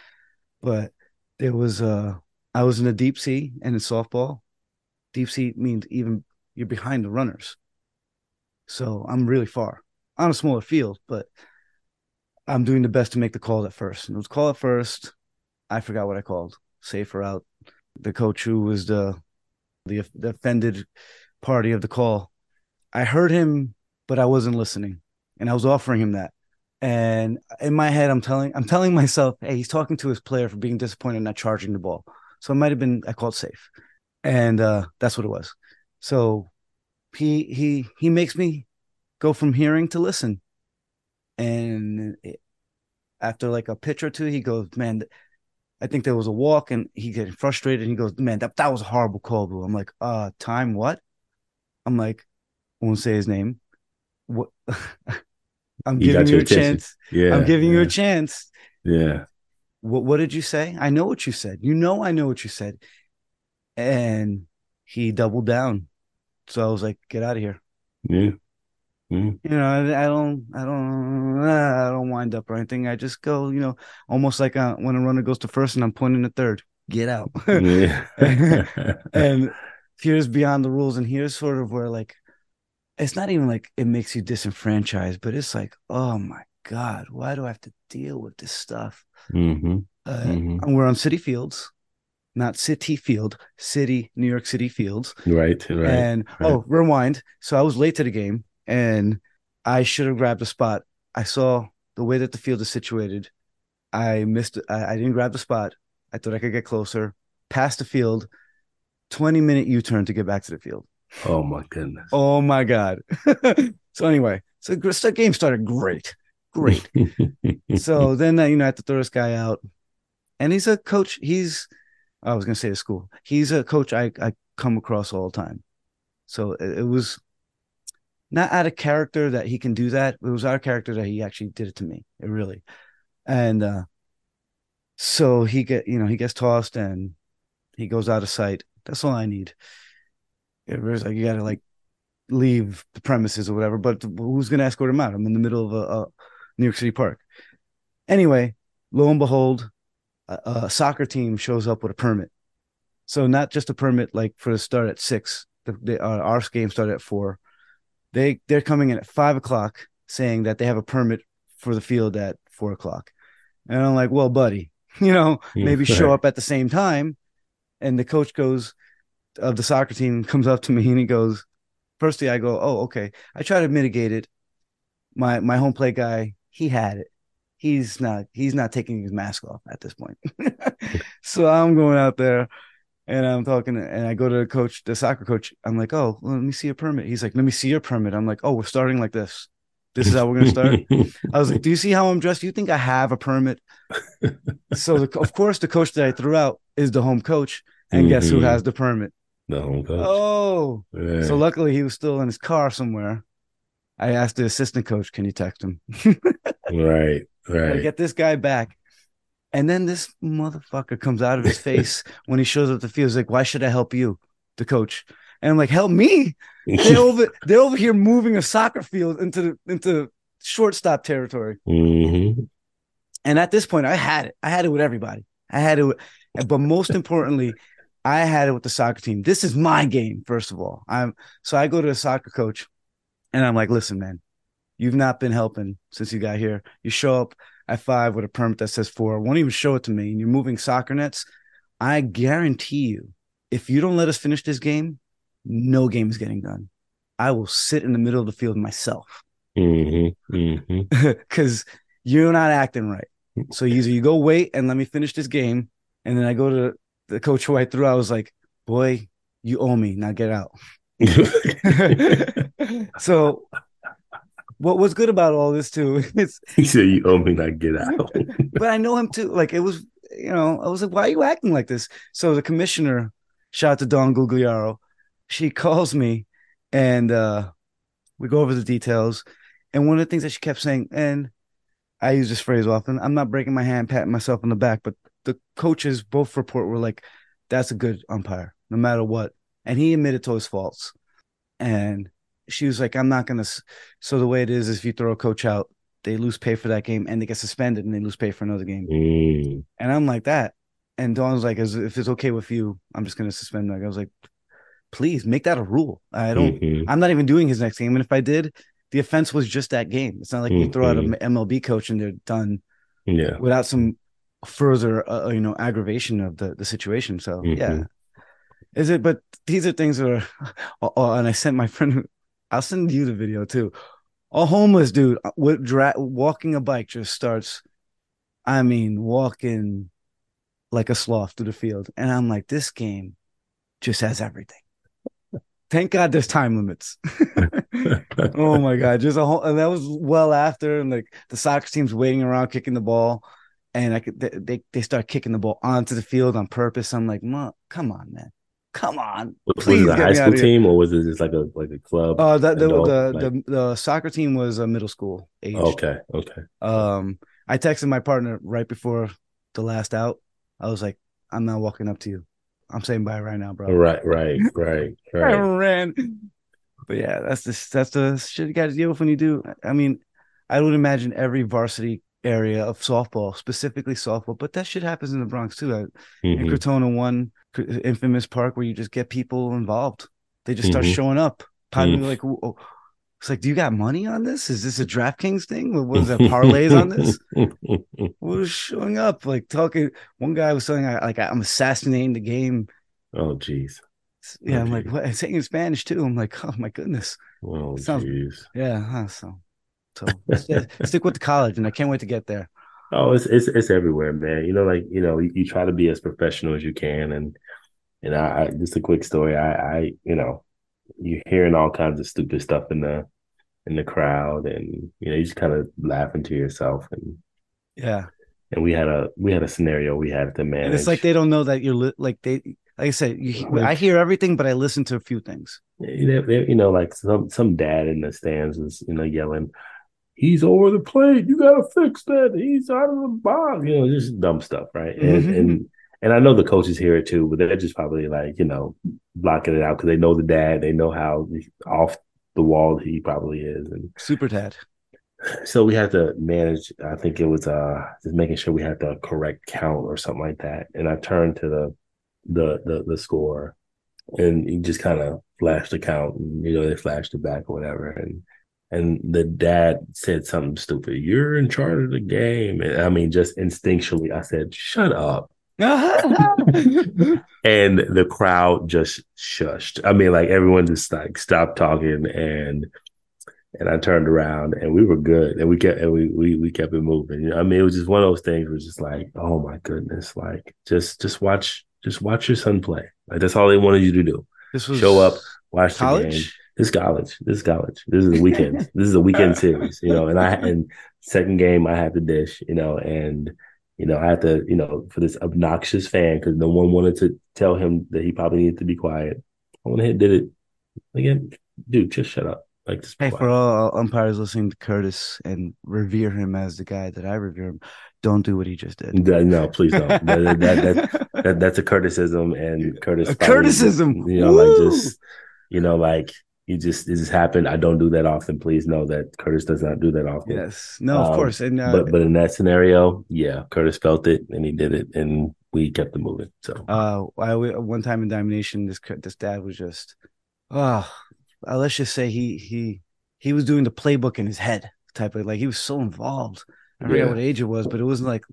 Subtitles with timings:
[0.60, 0.92] But
[1.38, 2.14] there was, uh,
[2.54, 4.40] I was in a deep C and in softball.
[5.14, 7.56] Deep C means even you're behind the runners.
[8.66, 9.80] So I'm really far
[10.18, 11.26] on a smaller field, but
[12.48, 14.08] I'm doing the best to make the call at first.
[14.08, 15.12] And it was call at first.
[15.68, 16.56] I forgot what I called.
[16.80, 17.44] Safer out.
[18.00, 19.20] The coach who was the,
[19.84, 20.86] the the offended
[21.42, 22.30] party of the call.
[22.92, 23.74] I heard him,
[24.06, 25.00] but I wasn't listening,
[25.38, 26.32] and I was offering him that.
[26.80, 30.48] And in my head, I'm telling I'm telling myself, hey, he's talking to his player
[30.48, 32.04] for being disappointed not charging the ball.
[32.40, 33.70] So it might have been I called safe,
[34.24, 35.54] and uh, that's what it was.
[36.00, 36.50] So
[37.16, 38.66] he he he makes me
[39.18, 40.40] go from hearing to listen
[41.38, 42.16] and
[43.20, 45.02] after like a pitch or two, he goes, "Man,
[45.80, 47.82] I think there was a walk," and he getting frustrated.
[47.82, 50.74] And he goes, "Man, that that was a horrible call, bro." I'm like, "Uh, time
[50.74, 51.00] what?"
[51.86, 52.26] I'm like,
[52.82, 53.60] I won't say his name.
[54.26, 54.50] What?
[55.86, 56.96] I'm giving got you a chance.
[57.10, 57.34] Yeah.
[57.34, 58.50] I'm giving you a chance.
[58.84, 59.24] Yeah.
[59.80, 60.76] What What did you say?
[60.78, 61.60] I know what you said.
[61.62, 62.78] You know, I know what you said.
[63.76, 64.46] And
[64.84, 65.86] he doubled down.
[66.48, 67.60] So I was like, "Get out of here."
[68.08, 68.32] Yeah.
[69.12, 69.38] Mm.
[69.42, 72.86] you know, I, I don't, I don't, I don't wind up or anything.
[72.86, 73.76] I just go, you know,
[74.08, 77.08] almost like uh, when a runner goes to first and I'm pointing to third, get
[77.08, 77.30] out.
[77.46, 78.04] Yeah.
[79.14, 79.50] and
[80.00, 82.16] here's beyond the rules, and here's sort of where like,
[82.98, 87.34] it's not even like it makes you disenfranchised, but it's like, oh my god, why
[87.34, 89.04] do I have to deal with this stuff?
[89.30, 90.74] hmm Uh, Mhm.
[90.74, 91.70] We're on City Fields,
[92.34, 95.14] not City Field, City, New York City Fields.
[95.26, 95.64] Right.
[95.70, 95.90] Right.
[95.90, 96.50] And right.
[96.50, 97.22] oh, rewind.
[97.40, 99.18] So I was late to the game and
[99.64, 100.82] I should have grabbed a spot.
[101.14, 101.66] I saw
[101.96, 103.30] the way that the field is situated.
[103.92, 105.74] I missed I, I didn't grab the spot.
[106.12, 107.14] I thought I could get closer,
[107.48, 108.28] past the field,
[109.10, 110.86] 20 minute U-turn to get back to the field.
[111.24, 112.08] oh my goodness.
[112.12, 113.00] Oh my God.
[113.92, 116.14] so anyway, so the game started great.
[116.52, 116.88] Great.
[117.76, 119.60] so then uh, you know, I had to throw this guy out.
[120.40, 121.18] And he's a coach.
[121.20, 121.66] He's
[122.22, 123.08] I was gonna say the school.
[123.24, 125.62] He's a coach I, I come across all the time.
[126.26, 127.18] So it, it was
[128.30, 130.16] not out of character that he can do that.
[130.22, 132.04] It was out of character that he actually did it to me.
[132.20, 132.62] It really.
[133.26, 133.82] And uh
[134.96, 137.14] so he get you know, he gets tossed and
[137.76, 138.64] he goes out of sight.
[138.84, 139.54] That's all I need.
[140.66, 141.60] It was like you gotta like
[142.28, 145.14] leave the premises or whatever, but who's gonna escort him out?
[145.14, 146.06] I'm in the middle of a, a
[146.58, 147.20] New York City park.
[148.08, 148.54] Anyway,
[148.92, 149.70] lo and behold,
[150.28, 152.30] a, a soccer team shows up with a permit.
[153.06, 155.46] So not just a permit like for the start at six.
[155.64, 157.38] The, the uh, our game started at four.
[158.12, 161.20] They they're coming in at five o'clock, saying that they have a permit
[161.56, 163.10] for the field at four o'clock.
[163.68, 167.16] And I'm like, well, buddy, you know, maybe show up at the same time.
[167.80, 168.74] And the coach goes
[169.38, 171.46] of the soccer team comes up to me and he goes,
[172.00, 173.12] firstly, I go, oh, okay.
[173.34, 174.28] I try to mitigate it.
[175.14, 177.08] My my home plate guy, he had it.
[177.56, 180.16] He's not he's not taking his mask off at this point.
[181.22, 182.48] so I'm going out there
[183.08, 185.52] and I'm talking and I go to the coach, the soccer coach.
[185.64, 187.06] I'm like, oh, let me see your permit.
[187.06, 188.14] He's like, let me see your permit.
[188.14, 189.48] I'm like, oh, we're starting like this.
[189.94, 190.80] This is how we're gonna start.
[191.34, 192.42] I was like, do you see how I'm dressed?
[192.42, 193.60] Do you think I have a permit?
[194.74, 197.64] so the, of course the coach that I threw out is the home coach.
[197.90, 198.42] And guess who Mhm.
[198.44, 199.12] has the permit?
[199.48, 200.06] the home coach.
[200.06, 201.22] Oh, Yeah.
[201.24, 203.24] so luckily he was still in his car somewhere.
[203.98, 205.80] I asked the assistant coach, "Can you text him?
[206.70, 207.22] right.
[207.48, 207.82] I Right.
[207.82, 208.76] get this guy back."
[209.52, 213.10] And then this motherfucker comes out of his face when he shows up the field.
[213.10, 214.18] He's like, "Why should I help you?"
[214.56, 215.04] The coach,
[215.40, 216.36] and I'm like, "Help me!
[216.66, 220.10] They're over, they're over here moving a soccer field into the into
[220.42, 222.32] shortstop territory." hmm
[223.24, 224.36] And at this point, I had it.
[224.42, 225.24] I had it with everybody.
[225.50, 225.98] I had it, with,
[226.46, 227.54] but most importantly,
[228.04, 229.22] I had it with the soccer team.
[229.22, 230.82] This is my game, first of all.
[230.88, 232.66] I'm so I go to a soccer coach,
[233.32, 234.20] and I'm like, "Listen, man,
[234.78, 236.62] you've not been helping since you got here.
[236.82, 237.34] You show up
[237.68, 240.18] at five with a permit that says four, won't even show it to me, and
[240.18, 241.24] you're moving soccer nets.
[241.80, 243.10] I guarantee you,
[243.50, 244.98] if you don't let us finish this game,
[245.44, 246.68] no game is getting done.
[247.18, 249.22] I will sit in the middle of the field myself."
[249.56, 251.64] hmm hmm because
[252.04, 253.08] you're not acting right.
[253.50, 255.70] So either you go wait and let me finish this game,
[256.04, 256.74] and then I go to
[257.08, 257.86] the coach who I threw.
[257.86, 258.32] I was like,
[258.66, 259.08] "Boy,
[259.42, 259.94] you owe me.
[259.94, 260.52] Now get out."
[262.98, 263.48] so,
[264.58, 267.76] what was good about all this too is, he said, "You owe me not get
[267.76, 268.12] out."
[268.52, 269.28] but I know him too.
[269.28, 269.84] Like it was,
[270.16, 273.12] you know, I was like, "Why are you acting like this?" So the commissioner,
[273.50, 274.76] shout out to Dawn Gugliaro,
[275.28, 276.26] she calls me,
[276.72, 277.50] and uh
[278.18, 279.24] we go over the details.
[279.72, 281.30] And one of the things that she kept saying, and
[282.00, 284.80] I use this phrase often, I'm not breaking my hand, patting myself on the back,
[284.82, 284.94] but
[285.24, 287.04] the coaches both report were like,
[287.50, 289.32] that's a good umpire, no matter what.
[289.64, 290.92] And he admitted to his faults.
[291.60, 292.08] And
[292.48, 293.62] she was like, I'm not going to.
[294.00, 295.68] So the way it is, is if you throw a coach out,
[296.04, 298.44] they lose pay for that game and they get suspended and they lose pay for
[298.44, 298.86] another game.
[298.90, 299.64] Mm.
[299.78, 300.54] And I'm like that.
[300.96, 303.70] And Dawn was like, if it's okay with you, I'm just going to suspend.
[303.70, 304.10] Like, I was like,
[304.90, 306.00] please make that a rule.
[306.12, 306.84] I don't, Mhm.
[306.88, 307.94] I'm not even doing his next game.
[307.94, 308.54] And if I did,
[308.90, 310.18] the offense was just that game.
[310.20, 312.62] It's not like you throw out an MLB coach and they're done
[313.04, 313.36] Yeah.
[313.38, 313.98] without some
[314.46, 317.18] further, uh, you know, aggravation of the the situation.
[317.18, 317.86] So yeah, Mhm.
[318.76, 319.02] is it?
[319.02, 320.24] But these are things that are.
[320.82, 322.06] Oh, and I sent my friend.
[322.50, 323.72] I'll send you the video too.
[324.32, 327.62] A homeless dude with dra- walking a bike just starts.
[328.44, 329.90] I mean, walking
[330.70, 333.16] like a sloth through the field, and I'm like, this game
[333.80, 334.60] just has everything.
[335.70, 336.98] thank God there's time limits.
[338.34, 339.00] oh my God.
[339.00, 342.48] Just a whole, and that was well after, and like the soccer team's waiting around
[342.48, 343.22] kicking the ball.
[343.74, 346.94] And I could, they, they start kicking the ball onto the field on purpose.
[346.94, 347.20] I'm like,
[347.68, 348.30] come on, man.
[348.78, 349.34] Come on.
[349.58, 351.80] Please was it a high school team or was it just like a like a
[351.80, 352.20] club?
[352.20, 353.20] Uh the the, the, like...
[353.20, 355.56] the, the soccer team was a middle school age.
[355.56, 356.42] Okay, okay.
[356.62, 357.18] Um
[357.48, 359.10] I texted my partner right before
[359.54, 360.20] the last out.
[360.60, 360.96] I was like,
[361.32, 362.24] I'm not walking up to you.
[362.70, 363.66] I'm saying bye right now, bro.
[363.72, 365.34] Right, right, right, right.
[365.34, 366.20] I ran.
[366.86, 369.42] But yeah, that's the that's the shit you got to deal with when you do.
[369.64, 369.98] I mean,
[370.48, 375.18] I would imagine every varsity area of softball, specifically softball, but that shit happens in
[375.18, 375.66] the Bronx too.
[375.66, 376.26] Mm-hmm.
[376.26, 380.08] In Crotona, one infamous park where you just get people involved.
[380.44, 380.94] They just start mm-hmm.
[380.94, 381.44] showing up.
[381.70, 382.04] Probably mm-hmm.
[382.04, 382.56] like, oh,
[383.20, 384.48] it's like, do you got money on this?
[384.48, 385.74] Is this a DraftKings thing?
[385.74, 387.18] What was that parlays on this?
[388.20, 389.26] was showing up?
[389.26, 389.90] Like talking.
[390.18, 392.68] One guy was saying, like, I'm assassinating the game.
[393.12, 393.80] Oh, jeez.
[394.40, 394.72] Yeah, oh, I'm geez.
[394.72, 395.14] like, what?
[395.16, 396.04] saying in Spanish too.
[396.04, 397.18] I'm like, oh my goodness.
[397.44, 398.04] Oh, sounds,
[398.54, 398.80] yeah.
[398.80, 399.40] Huh, so,
[399.96, 400.06] so
[400.84, 402.48] stick with the college, and I can't wait to get there.
[402.92, 404.44] Oh, it's it's it's everywhere, man.
[404.44, 407.12] You know, like you know, you, you try to be as professional as you can,
[407.12, 407.36] and
[408.02, 409.36] and I, I just a quick story.
[409.36, 410.44] I, I you know,
[411.00, 413.06] you're hearing all kinds of stupid stuff in the
[413.66, 417.18] in the crowd, and you know, you just kind of laughing to yourself, and
[417.76, 418.06] yeah.
[418.50, 420.66] And we had a we had a scenario we had to manage.
[420.66, 422.42] And it's like they don't know that you're li- like they
[422.78, 425.60] like I said, you, I hear everything, but I listen to a few things.
[425.80, 429.50] Yeah, you know, like some some dad in the stands was you know yelling,
[430.18, 431.26] he's over the plate.
[431.26, 432.32] You got to fix that.
[432.34, 433.64] He's out of the box.
[433.64, 434.98] You know, just dumb stuff, right?
[434.98, 435.28] Mm-hmm.
[435.28, 435.70] and and
[436.12, 438.76] I know the coaches hear it too, but they're just probably like you know
[439.16, 440.60] blocking it out because they know the dad.
[440.60, 441.28] They know how
[441.66, 441.96] off
[442.36, 444.56] the wall he probably is, and super dad.
[445.44, 446.72] So we had to manage.
[446.84, 450.22] I think it was uh just making sure we had the correct count or something
[450.22, 450.68] like that.
[450.74, 451.74] And I turned to the
[452.26, 453.56] the the, the score,
[454.16, 456.16] and he just kind of flashed the count.
[456.16, 458.22] And, you know, they flashed it back or whatever, and
[458.70, 460.96] and the dad said something stupid.
[461.02, 462.60] You're in charge of the game.
[462.60, 466.36] And I mean, just instinctually, I said, "Shut up." Uh-huh.
[467.44, 469.80] and the crowd just shushed.
[469.84, 472.66] I mean, like everyone just like stopped talking, and
[473.58, 476.50] and I turned around, and we were good, and we kept and we we we
[476.50, 477.22] kept it moving.
[477.22, 478.48] You know, I mean, it was just one of those things.
[478.48, 482.84] Was just like, oh my goodness, like just just watch just watch your son play.
[483.08, 484.26] Like that's all they wanted you to do.
[484.52, 485.14] This was show up,
[485.50, 486.04] watch college?
[486.04, 486.22] the game
[486.58, 487.16] this college.
[487.20, 487.84] This college.
[487.86, 488.68] This is a weekend.
[488.74, 490.08] this is a weekend series, you know.
[490.08, 493.30] And I and second game I had to dish, you know, and
[493.78, 496.96] you know I had to, you know, for this obnoxious fan because no one wanted
[496.96, 499.22] to tell him that he probably needed to be quiet.
[499.64, 500.28] I went ahead and did it
[500.94, 501.30] again,
[501.68, 501.92] dude.
[501.92, 502.44] Just shut up.
[502.66, 502.94] Like this.
[502.98, 507.14] Hey, for all umpires listening to Curtis and revere him as the guy that I
[507.14, 507.60] revere him,
[508.02, 508.94] don't do what he just did.
[508.94, 509.88] No, please don't.
[510.04, 513.08] that, that, that, that, that's a criticism, and Curtis.
[513.08, 514.06] A criticism.
[514.06, 514.68] You know, Woo!
[514.68, 514.98] like just
[515.48, 516.12] you know, like
[516.48, 517.46] you just it just happened.
[517.46, 518.40] I don't do that often.
[518.40, 520.34] Please know that Curtis does not do that often.
[520.34, 521.40] Yes, no, of um, course.
[521.40, 524.88] And uh, but but in that scenario, yeah, Curtis felt it and he did it,
[524.94, 526.32] and we kept it moving.
[526.42, 529.94] So, uh, I one time in Domination, this this dad was just,
[530.50, 530.90] oh,
[531.46, 532.80] uh, let's just say he he
[533.18, 536.44] he was doing the playbook in his head type of like he was so involved.
[536.80, 537.08] I forget yeah.
[537.10, 538.24] what age it was, but it wasn't like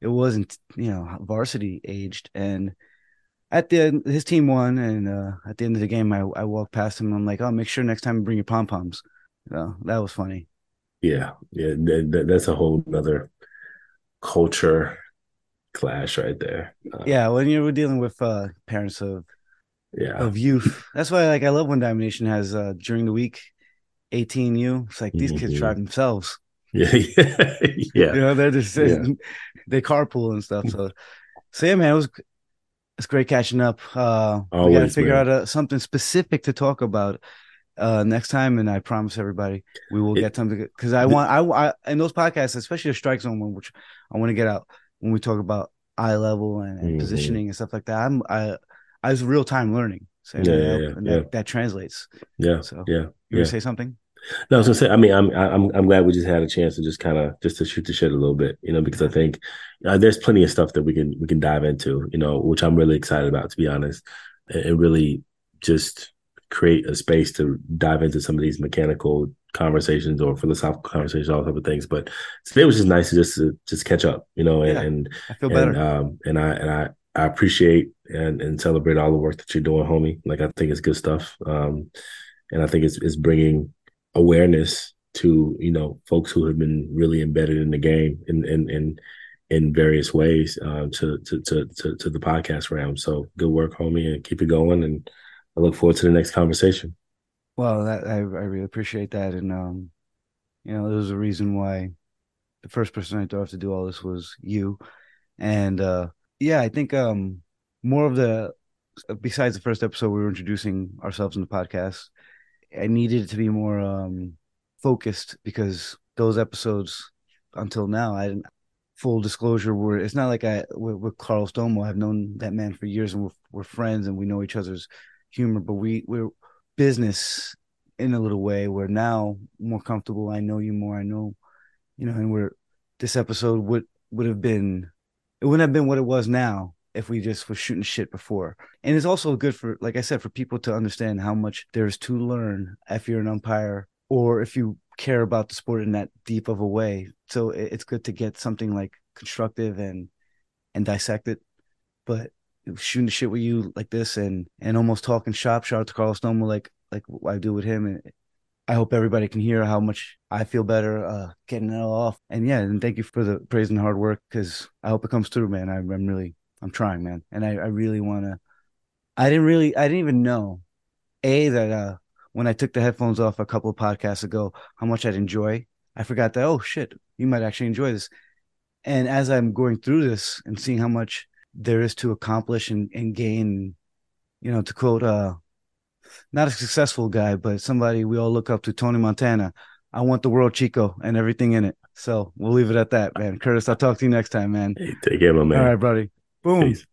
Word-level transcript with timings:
it 0.00 0.08
wasn't 0.08 0.58
you 0.74 0.90
know 0.90 1.16
varsity 1.20 1.80
aged 1.84 2.28
and 2.34 2.74
at 3.54 3.68
the 3.68 3.80
end, 3.80 4.02
his 4.04 4.24
team 4.24 4.48
won, 4.48 4.78
and 4.78 5.08
uh, 5.08 5.32
at 5.48 5.56
the 5.56 5.64
end 5.64 5.76
of 5.76 5.80
the 5.80 5.86
game, 5.86 6.12
I, 6.12 6.20
I 6.20 6.42
walked 6.42 6.72
past 6.72 7.00
him. 7.00 7.12
I'm 7.12 7.24
like, 7.24 7.40
"Oh, 7.40 7.52
make 7.52 7.68
sure 7.68 7.84
next 7.84 8.00
time 8.00 8.16
you 8.16 8.22
bring 8.22 8.36
your 8.36 8.44
pom 8.44 8.66
poms." 8.66 9.00
So 9.48 9.76
that 9.84 9.98
was 9.98 10.10
funny. 10.10 10.48
Yeah, 11.00 11.32
yeah, 11.52 11.68
that, 11.68 12.24
that's 12.26 12.48
a 12.48 12.54
whole 12.54 12.82
other 12.92 13.30
culture 14.20 14.98
clash 15.72 16.18
right 16.18 16.38
there. 16.38 16.74
Uh, 16.92 17.04
yeah, 17.06 17.28
when 17.28 17.48
you're 17.48 17.70
dealing 17.70 17.98
with 17.98 18.20
uh, 18.20 18.48
parents 18.66 19.00
of 19.00 19.24
yeah 19.92 20.18
of 20.18 20.36
youth, 20.36 20.84
that's 20.92 21.12
why 21.12 21.28
like 21.28 21.44
I 21.44 21.50
love 21.50 21.68
when 21.68 21.78
Domination 21.78 22.26
has 22.26 22.56
uh, 22.56 22.72
during 22.76 23.04
the 23.04 23.12
week 23.12 23.40
18U. 24.10 24.88
It's 24.90 25.00
like 25.00 25.12
these 25.12 25.30
mm-hmm. 25.30 25.38
kids 25.38 25.58
drive 25.58 25.76
themselves. 25.76 26.40
Yeah, 26.72 26.90
yeah, 26.92 27.56
yeah. 27.94 28.14
You 28.14 28.20
know, 28.20 28.34
they're 28.34 28.50
just 28.50 28.76
yeah. 28.76 29.04
they 29.68 29.80
carpool 29.80 30.32
and 30.32 30.42
stuff. 30.42 30.68
So, 30.68 30.90
so 31.52 31.66
yeah, 31.66 31.76
man, 31.76 31.92
it 31.92 31.94
was 31.94 32.08
it's 32.98 33.06
great 33.06 33.28
catching 33.28 33.60
up. 33.60 33.80
Uh, 33.94 34.42
Always, 34.52 34.66
we 34.66 34.78
got 34.78 34.86
to 34.86 34.90
figure 34.90 35.12
man. 35.12 35.20
out 35.20 35.28
uh, 35.28 35.46
something 35.46 35.78
specific 35.78 36.44
to 36.44 36.52
talk 36.52 36.80
about 36.80 37.20
uh, 37.76 38.04
next 38.04 38.28
time, 38.28 38.58
and 38.58 38.70
I 38.70 38.78
promise 38.78 39.18
everybody 39.18 39.64
we 39.90 40.00
will 40.00 40.16
it, 40.16 40.20
get 40.20 40.36
something 40.36 40.58
because 40.58 40.92
I 40.92 41.06
want 41.06 41.30
I, 41.30 41.40
I 41.40 41.72
in 41.86 41.98
those 41.98 42.12
podcasts, 42.12 42.56
especially 42.56 42.92
the 42.92 42.96
strike 42.96 43.20
zone 43.20 43.40
one, 43.40 43.54
which 43.54 43.72
I 44.12 44.18
want 44.18 44.30
to 44.30 44.34
get 44.34 44.46
out 44.46 44.68
when 45.00 45.12
we 45.12 45.18
talk 45.18 45.40
about 45.40 45.70
eye 45.96 46.16
level 46.16 46.60
and, 46.60 46.78
and 46.78 46.88
mm-hmm. 46.90 46.98
positioning 46.98 47.46
and 47.46 47.54
stuff 47.54 47.72
like 47.72 47.86
that. 47.86 47.98
I'm 47.98 48.22
I 48.28 48.56
I 49.02 49.10
was 49.10 49.24
real 49.24 49.44
time 49.44 49.74
learning, 49.74 50.06
so 50.22 50.38
yeah, 50.38 50.44
yeah, 50.44 50.76
yeah, 50.76 50.88
and 50.88 51.06
that, 51.06 51.32
that, 51.32 51.46
translates. 51.46 52.08
Yeah, 52.38 52.60
so 52.60 52.84
yeah. 52.86 53.06
You 53.30 53.38
yeah. 53.38 53.44
say 53.44 53.60
something? 53.60 53.96
No, 54.50 54.56
I 54.56 54.58
was 54.58 54.66
gonna 54.66 54.74
say. 54.74 54.88
I 54.88 54.96
mean, 54.96 55.12
I'm 55.12 55.30
I'm 55.30 55.70
I'm 55.74 55.86
glad 55.86 56.06
we 56.06 56.12
just 56.12 56.26
had 56.26 56.42
a 56.42 56.48
chance 56.48 56.76
to 56.76 56.82
just 56.82 57.00
kind 57.00 57.18
of 57.18 57.40
just 57.40 57.58
to 57.58 57.64
shoot 57.64 57.86
the 57.86 57.92
shit 57.92 58.12
a 58.12 58.16
little 58.16 58.34
bit, 58.34 58.58
you 58.62 58.72
know, 58.72 58.80
because 58.80 59.02
I 59.02 59.08
think 59.08 59.38
uh, 59.86 59.98
there's 59.98 60.18
plenty 60.18 60.42
of 60.42 60.50
stuff 60.50 60.72
that 60.72 60.82
we 60.82 60.94
can 60.94 61.14
we 61.20 61.26
can 61.26 61.40
dive 61.40 61.64
into, 61.64 62.08
you 62.12 62.18
know, 62.18 62.38
which 62.38 62.62
I'm 62.62 62.76
really 62.76 62.96
excited 62.96 63.28
about, 63.28 63.50
to 63.50 63.56
be 63.56 63.66
honest, 63.66 64.02
and 64.48 64.78
really 64.78 65.22
just 65.60 66.12
create 66.50 66.88
a 66.88 66.94
space 66.94 67.32
to 67.32 67.58
dive 67.76 68.02
into 68.02 68.20
some 68.20 68.36
of 68.36 68.42
these 68.42 68.60
mechanical 68.60 69.30
conversations 69.52 70.20
or 70.20 70.36
philosophical 70.36 70.90
conversations, 70.90 71.28
all 71.28 71.44
type 71.44 71.56
of 71.56 71.64
things. 71.64 71.86
But 71.86 72.10
today 72.44 72.64
was 72.64 72.76
just 72.76 72.88
nice 72.88 73.10
to 73.10 73.16
just 73.16 73.36
to 73.36 73.58
just 73.66 73.84
catch 73.84 74.04
up, 74.04 74.26
you 74.34 74.44
know, 74.44 74.62
and, 74.62 74.74
yeah, 74.74 74.80
and 74.82 75.08
I 75.28 75.34
feel 75.34 75.48
better. 75.48 75.70
And, 75.70 75.78
um, 75.78 76.18
and 76.24 76.38
I 76.38 76.50
and 76.50 76.70
I 76.70 76.88
I 77.14 77.26
appreciate 77.26 77.90
and 78.06 78.40
and 78.40 78.60
celebrate 78.60 78.96
all 78.96 79.10
the 79.10 79.18
work 79.18 79.36
that 79.36 79.54
you're 79.54 79.62
doing, 79.62 79.86
homie. 79.86 80.20
Like 80.24 80.40
I 80.40 80.50
think 80.56 80.70
it's 80.70 80.80
good 80.80 80.96
stuff. 80.96 81.36
Um, 81.44 81.90
and 82.50 82.62
I 82.62 82.66
think 82.66 82.84
it's 82.84 82.98
it's 82.98 83.16
bringing 83.16 83.73
awareness 84.14 84.92
to 85.14 85.56
you 85.60 85.70
know 85.70 86.00
folks 86.06 86.30
who 86.30 86.44
have 86.46 86.58
been 86.58 86.88
really 86.92 87.22
embedded 87.22 87.58
in 87.58 87.70
the 87.70 87.78
game 87.78 88.18
in 88.26 88.44
in 88.44 88.70
in, 88.70 88.98
in 89.50 89.72
various 89.72 90.12
ways 90.12 90.58
uh, 90.64 90.86
to, 90.92 91.18
to, 91.18 91.40
to 91.42 91.66
to 91.76 91.96
to 91.96 92.10
the 92.10 92.18
podcast 92.18 92.70
realm. 92.70 92.96
So 92.96 93.26
good 93.36 93.50
work, 93.50 93.76
homie, 93.76 94.12
and 94.12 94.24
keep 94.24 94.42
it 94.42 94.46
going. 94.46 94.82
And 94.82 95.08
I 95.56 95.60
look 95.60 95.74
forward 95.74 95.96
to 95.96 96.06
the 96.06 96.12
next 96.12 96.32
conversation. 96.32 96.96
Well, 97.56 97.84
that, 97.84 98.06
I 98.06 98.16
I 98.16 98.20
really 98.20 98.64
appreciate 98.64 99.12
that, 99.12 99.34
and 99.34 99.52
um, 99.52 99.90
you 100.64 100.72
know, 100.72 100.88
there 100.88 100.96
was 100.96 101.10
a 101.10 101.16
reason 101.16 101.54
why 101.54 101.90
the 102.62 102.68
first 102.68 102.92
person 102.92 103.18
I 103.18 103.26
thought 103.26 103.50
to 103.50 103.56
do 103.56 103.72
all 103.72 103.86
this 103.86 104.02
was 104.02 104.36
you, 104.40 104.78
and 105.38 105.80
uh, 105.80 106.08
yeah, 106.40 106.60
I 106.60 106.68
think 106.68 106.92
um, 106.92 107.42
more 107.82 108.06
of 108.06 108.16
the 108.16 108.52
besides 109.20 109.54
the 109.54 109.62
first 109.62 109.82
episode 109.82 110.10
we 110.10 110.20
were 110.20 110.28
introducing 110.28 110.98
ourselves 111.02 111.36
in 111.36 111.42
the 111.42 111.48
podcast, 111.48 112.08
I 112.78 112.86
needed 112.86 113.22
it 113.22 113.28
to 113.28 113.36
be 113.36 113.48
more 113.48 113.80
um 113.80 114.34
focused 114.82 115.36
because 115.44 115.96
those 116.16 116.38
episodes 116.38 117.10
until 117.54 117.86
now 117.86 118.14
I 118.14 118.28
didn't 118.28 118.46
full 118.96 119.20
disclosure 119.20 119.74
were 119.74 119.98
it's 119.98 120.14
not 120.14 120.28
like 120.28 120.44
I 120.44 120.64
with, 120.72 120.96
with 120.96 121.18
Carl 121.18 121.46
Stomo 121.46 121.86
I've 121.86 121.96
known 121.96 122.38
that 122.38 122.52
man 122.52 122.74
for 122.74 122.86
years 122.86 123.14
and 123.14 123.24
we're, 123.24 123.30
we're 123.50 123.64
friends 123.64 124.06
and 124.06 124.16
we 124.16 124.26
know 124.26 124.42
each 124.42 124.56
other's 124.56 124.88
humor 125.30 125.60
but 125.60 125.74
we 125.74 126.04
we're 126.06 126.28
business 126.76 127.54
in 127.98 128.14
a 128.14 128.20
little 128.20 128.42
way 128.42 128.68
we're 128.68 128.86
now 128.86 129.36
more 129.58 129.80
comfortable 129.80 130.28
I 130.28 130.40
know 130.40 130.58
you 130.58 130.72
more 130.72 130.98
I 130.98 131.02
know 131.02 131.34
you 131.96 132.06
know 132.06 132.12
and 132.12 132.30
we're 132.30 132.52
this 133.00 133.16
episode 133.16 133.60
would 133.64 133.84
would 134.10 134.26
have 134.26 134.40
been 134.40 134.90
it 135.40 135.46
wouldn't 135.46 135.60
have 135.60 135.72
been 135.72 135.86
what 135.86 135.98
it 135.98 136.04
was 136.04 136.28
now 136.28 136.73
if 136.94 137.08
we 137.08 137.20
just 137.20 137.48
were 137.48 137.54
shooting 137.54 137.82
shit 137.82 138.10
before. 138.10 138.56
And 138.82 138.96
it's 138.96 139.04
also 139.04 139.36
good 139.36 139.54
for, 139.54 139.76
like 139.80 139.96
I 139.96 140.00
said, 140.00 140.22
for 140.22 140.28
people 140.28 140.58
to 140.60 140.74
understand 140.74 141.20
how 141.20 141.34
much 141.34 141.66
there's 141.72 141.98
to 141.98 142.16
learn 142.16 142.76
if 142.88 143.08
you're 143.08 143.20
an 143.20 143.28
umpire 143.28 143.88
or 144.08 144.40
if 144.40 144.56
you 144.56 144.78
care 144.96 145.22
about 145.22 145.48
the 145.48 145.54
sport 145.54 145.82
in 145.82 145.92
that 145.92 146.10
deep 146.24 146.48
of 146.48 146.60
a 146.60 146.66
way. 146.66 147.08
So 147.28 147.50
it's 147.50 147.84
good 147.84 148.04
to 148.04 148.12
get 148.12 148.38
something 148.38 148.74
like 148.74 148.92
constructive 149.16 149.78
and 149.78 150.08
and 150.74 150.84
dissect 150.84 151.28
it. 151.28 151.40
But 152.06 152.30
shooting 152.76 153.06
the 153.06 153.12
shit 153.12 153.30
with 153.30 153.42
you 153.42 153.72
like 153.74 153.90
this 153.90 154.16
and 154.16 154.46
and 154.60 154.76
almost 154.76 155.04
talking 155.04 155.32
shop, 155.32 155.64
shout 155.64 155.80
out 155.80 155.86
to 155.88 155.94
Carlos 155.94 156.20
Stomo 156.20 156.46
like 156.46 156.70
like 156.92 157.02
I 157.26 157.38
do 157.38 157.52
with 157.52 157.64
him. 157.64 157.86
And 157.86 158.02
I 158.68 158.74
hope 158.74 158.92
everybody 158.92 159.28
can 159.28 159.40
hear 159.40 159.64
how 159.64 159.80
much 159.80 160.16
I 160.30 160.44
feel 160.44 160.64
better 160.64 161.04
uh 161.04 161.32
getting 161.48 161.70
it 161.72 161.76
all 161.76 161.92
off. 161.92 162.18
And 162.30 162.46
yeah, 162.46 162.60
and 162.60 162.80
thank 162.80 162.98
you 162.98 163.02
for 163.02 163.24
the 163.24 163.40
praise 163.40 163.70
and 163.70 163.78
hard 163.78 163.98
work 163.98 164.20
because 164.30 164.68
I 164.82 164.90
hope 164.90 165.04
it 165.04 165.10
comes 165.10 165.28
through, 165.28 165.48
man. 165.48 165.68
I'm, 165.68 165.90
I'm 165.90 166.06
really 166.06 166.34
I'm 166.64 166.70
trying, 166.70 167.04
man, 167.04 167.22
and 167.30 167.44
I, 167.44 167.50
I 167.50 167.66
really 167.66 168.00
want 168.00 168.24
to. 168.24 168.40
I 169.18 169.28
didn't 169.28 169.44
really, 169.44 169.76
I 169.76 169.82
didn't 169.82 169.98
even 169.98 170.22
know, 170.22 170.62
a 171.22 171.50
that 171.50 171.70
uh 171.70 171.96
when 172.32 172.46
I 172.46 172.54
took 172.54 172.72
the 172.72 172.80
headphones 172.80 173.20
off 173.20 173.38
a 173.38 173.44
couple 173.44 173.68
of 173.68 173.76
podcasts 173.76 174.24
ago, 174.24 174.54
how 174.76 174.86
much 174.86 175.04
I'd 175.04 175.14
enjoy. 175.14 175.66
I 175.94 176.04
forgot 176.04 176.32
that. 176.32 176.44
Oh 176.44 176.58
shit, 176.58 176.94
you 177.18 177.26
might 177.26 177.42
actually 177.42 177.66
enjoy 177.66 177.92
this. 177.92 178.08
And 178.82 179.06
as 179.08 179.28
I'm 179.28 179.52
going 179.52 179.78
through 179.78 180.08
this 180.08 180.40
and 180.46 180.58
seeing 180.58 180.78
how 180.78 180.88
much 180.88 181.28
there 181.52 181.82
is 181.82 181.94
to 181.96 182.12
accomplish 182.12 182.70
and, 182.70 182.90
and 182.94 183.14
gain, 183.14 183.74
you 184.40 184.50
know, 184.50 184.62
to 184.62 184.72
quote 184.72 185.02
uh 185.02 185.34
not 186.32 186.48
a 186.48 186.50
successful 186.50 187.10
guy, 187.10 187.36
but 187.36 187.60
somebody 187.60 188.06
we 188.06 188.16
all 188.16 188.32
look 188.32 188.48
up 188.48 188.62
to, 188.62 188.72
Tony 188.72 188.98
Montana. 188.98 189.52
I 189.92 190.00
want 190.00 190.22
the 190.22 190.30
world, 190.30 190.54
Chico, 190.54 190.96
and 191.04 191.18
everything 191.18 191.52
in 191.52 191.64
it. 191.64 191.76
So 191.92 192.32
we'll 192.38 192.52
leave 192.52 192.70
it 192.70 192.76
at 192.76 192.90
that, 192.90 193.18
man. 193.18 193.38
Curtis, 193.38 193.68
I'll 193.68 193.76
talk 193.76 193.98
to 193.98 194.04
you 194.06 194.10
next 194.10 194.30
time, 194.30 194.52
man. 194.52 194.74
Hey, 194.78 194.94
take 195.04 195.20
care, 195.20 195.34
my 195.34 195.44
man. 195.44 195.58
All 195.58 195.66
right, 195.66 195.78
buddy. 195.78 196.10
Boom. 196.44 196.60
Peace. 196.60 196.86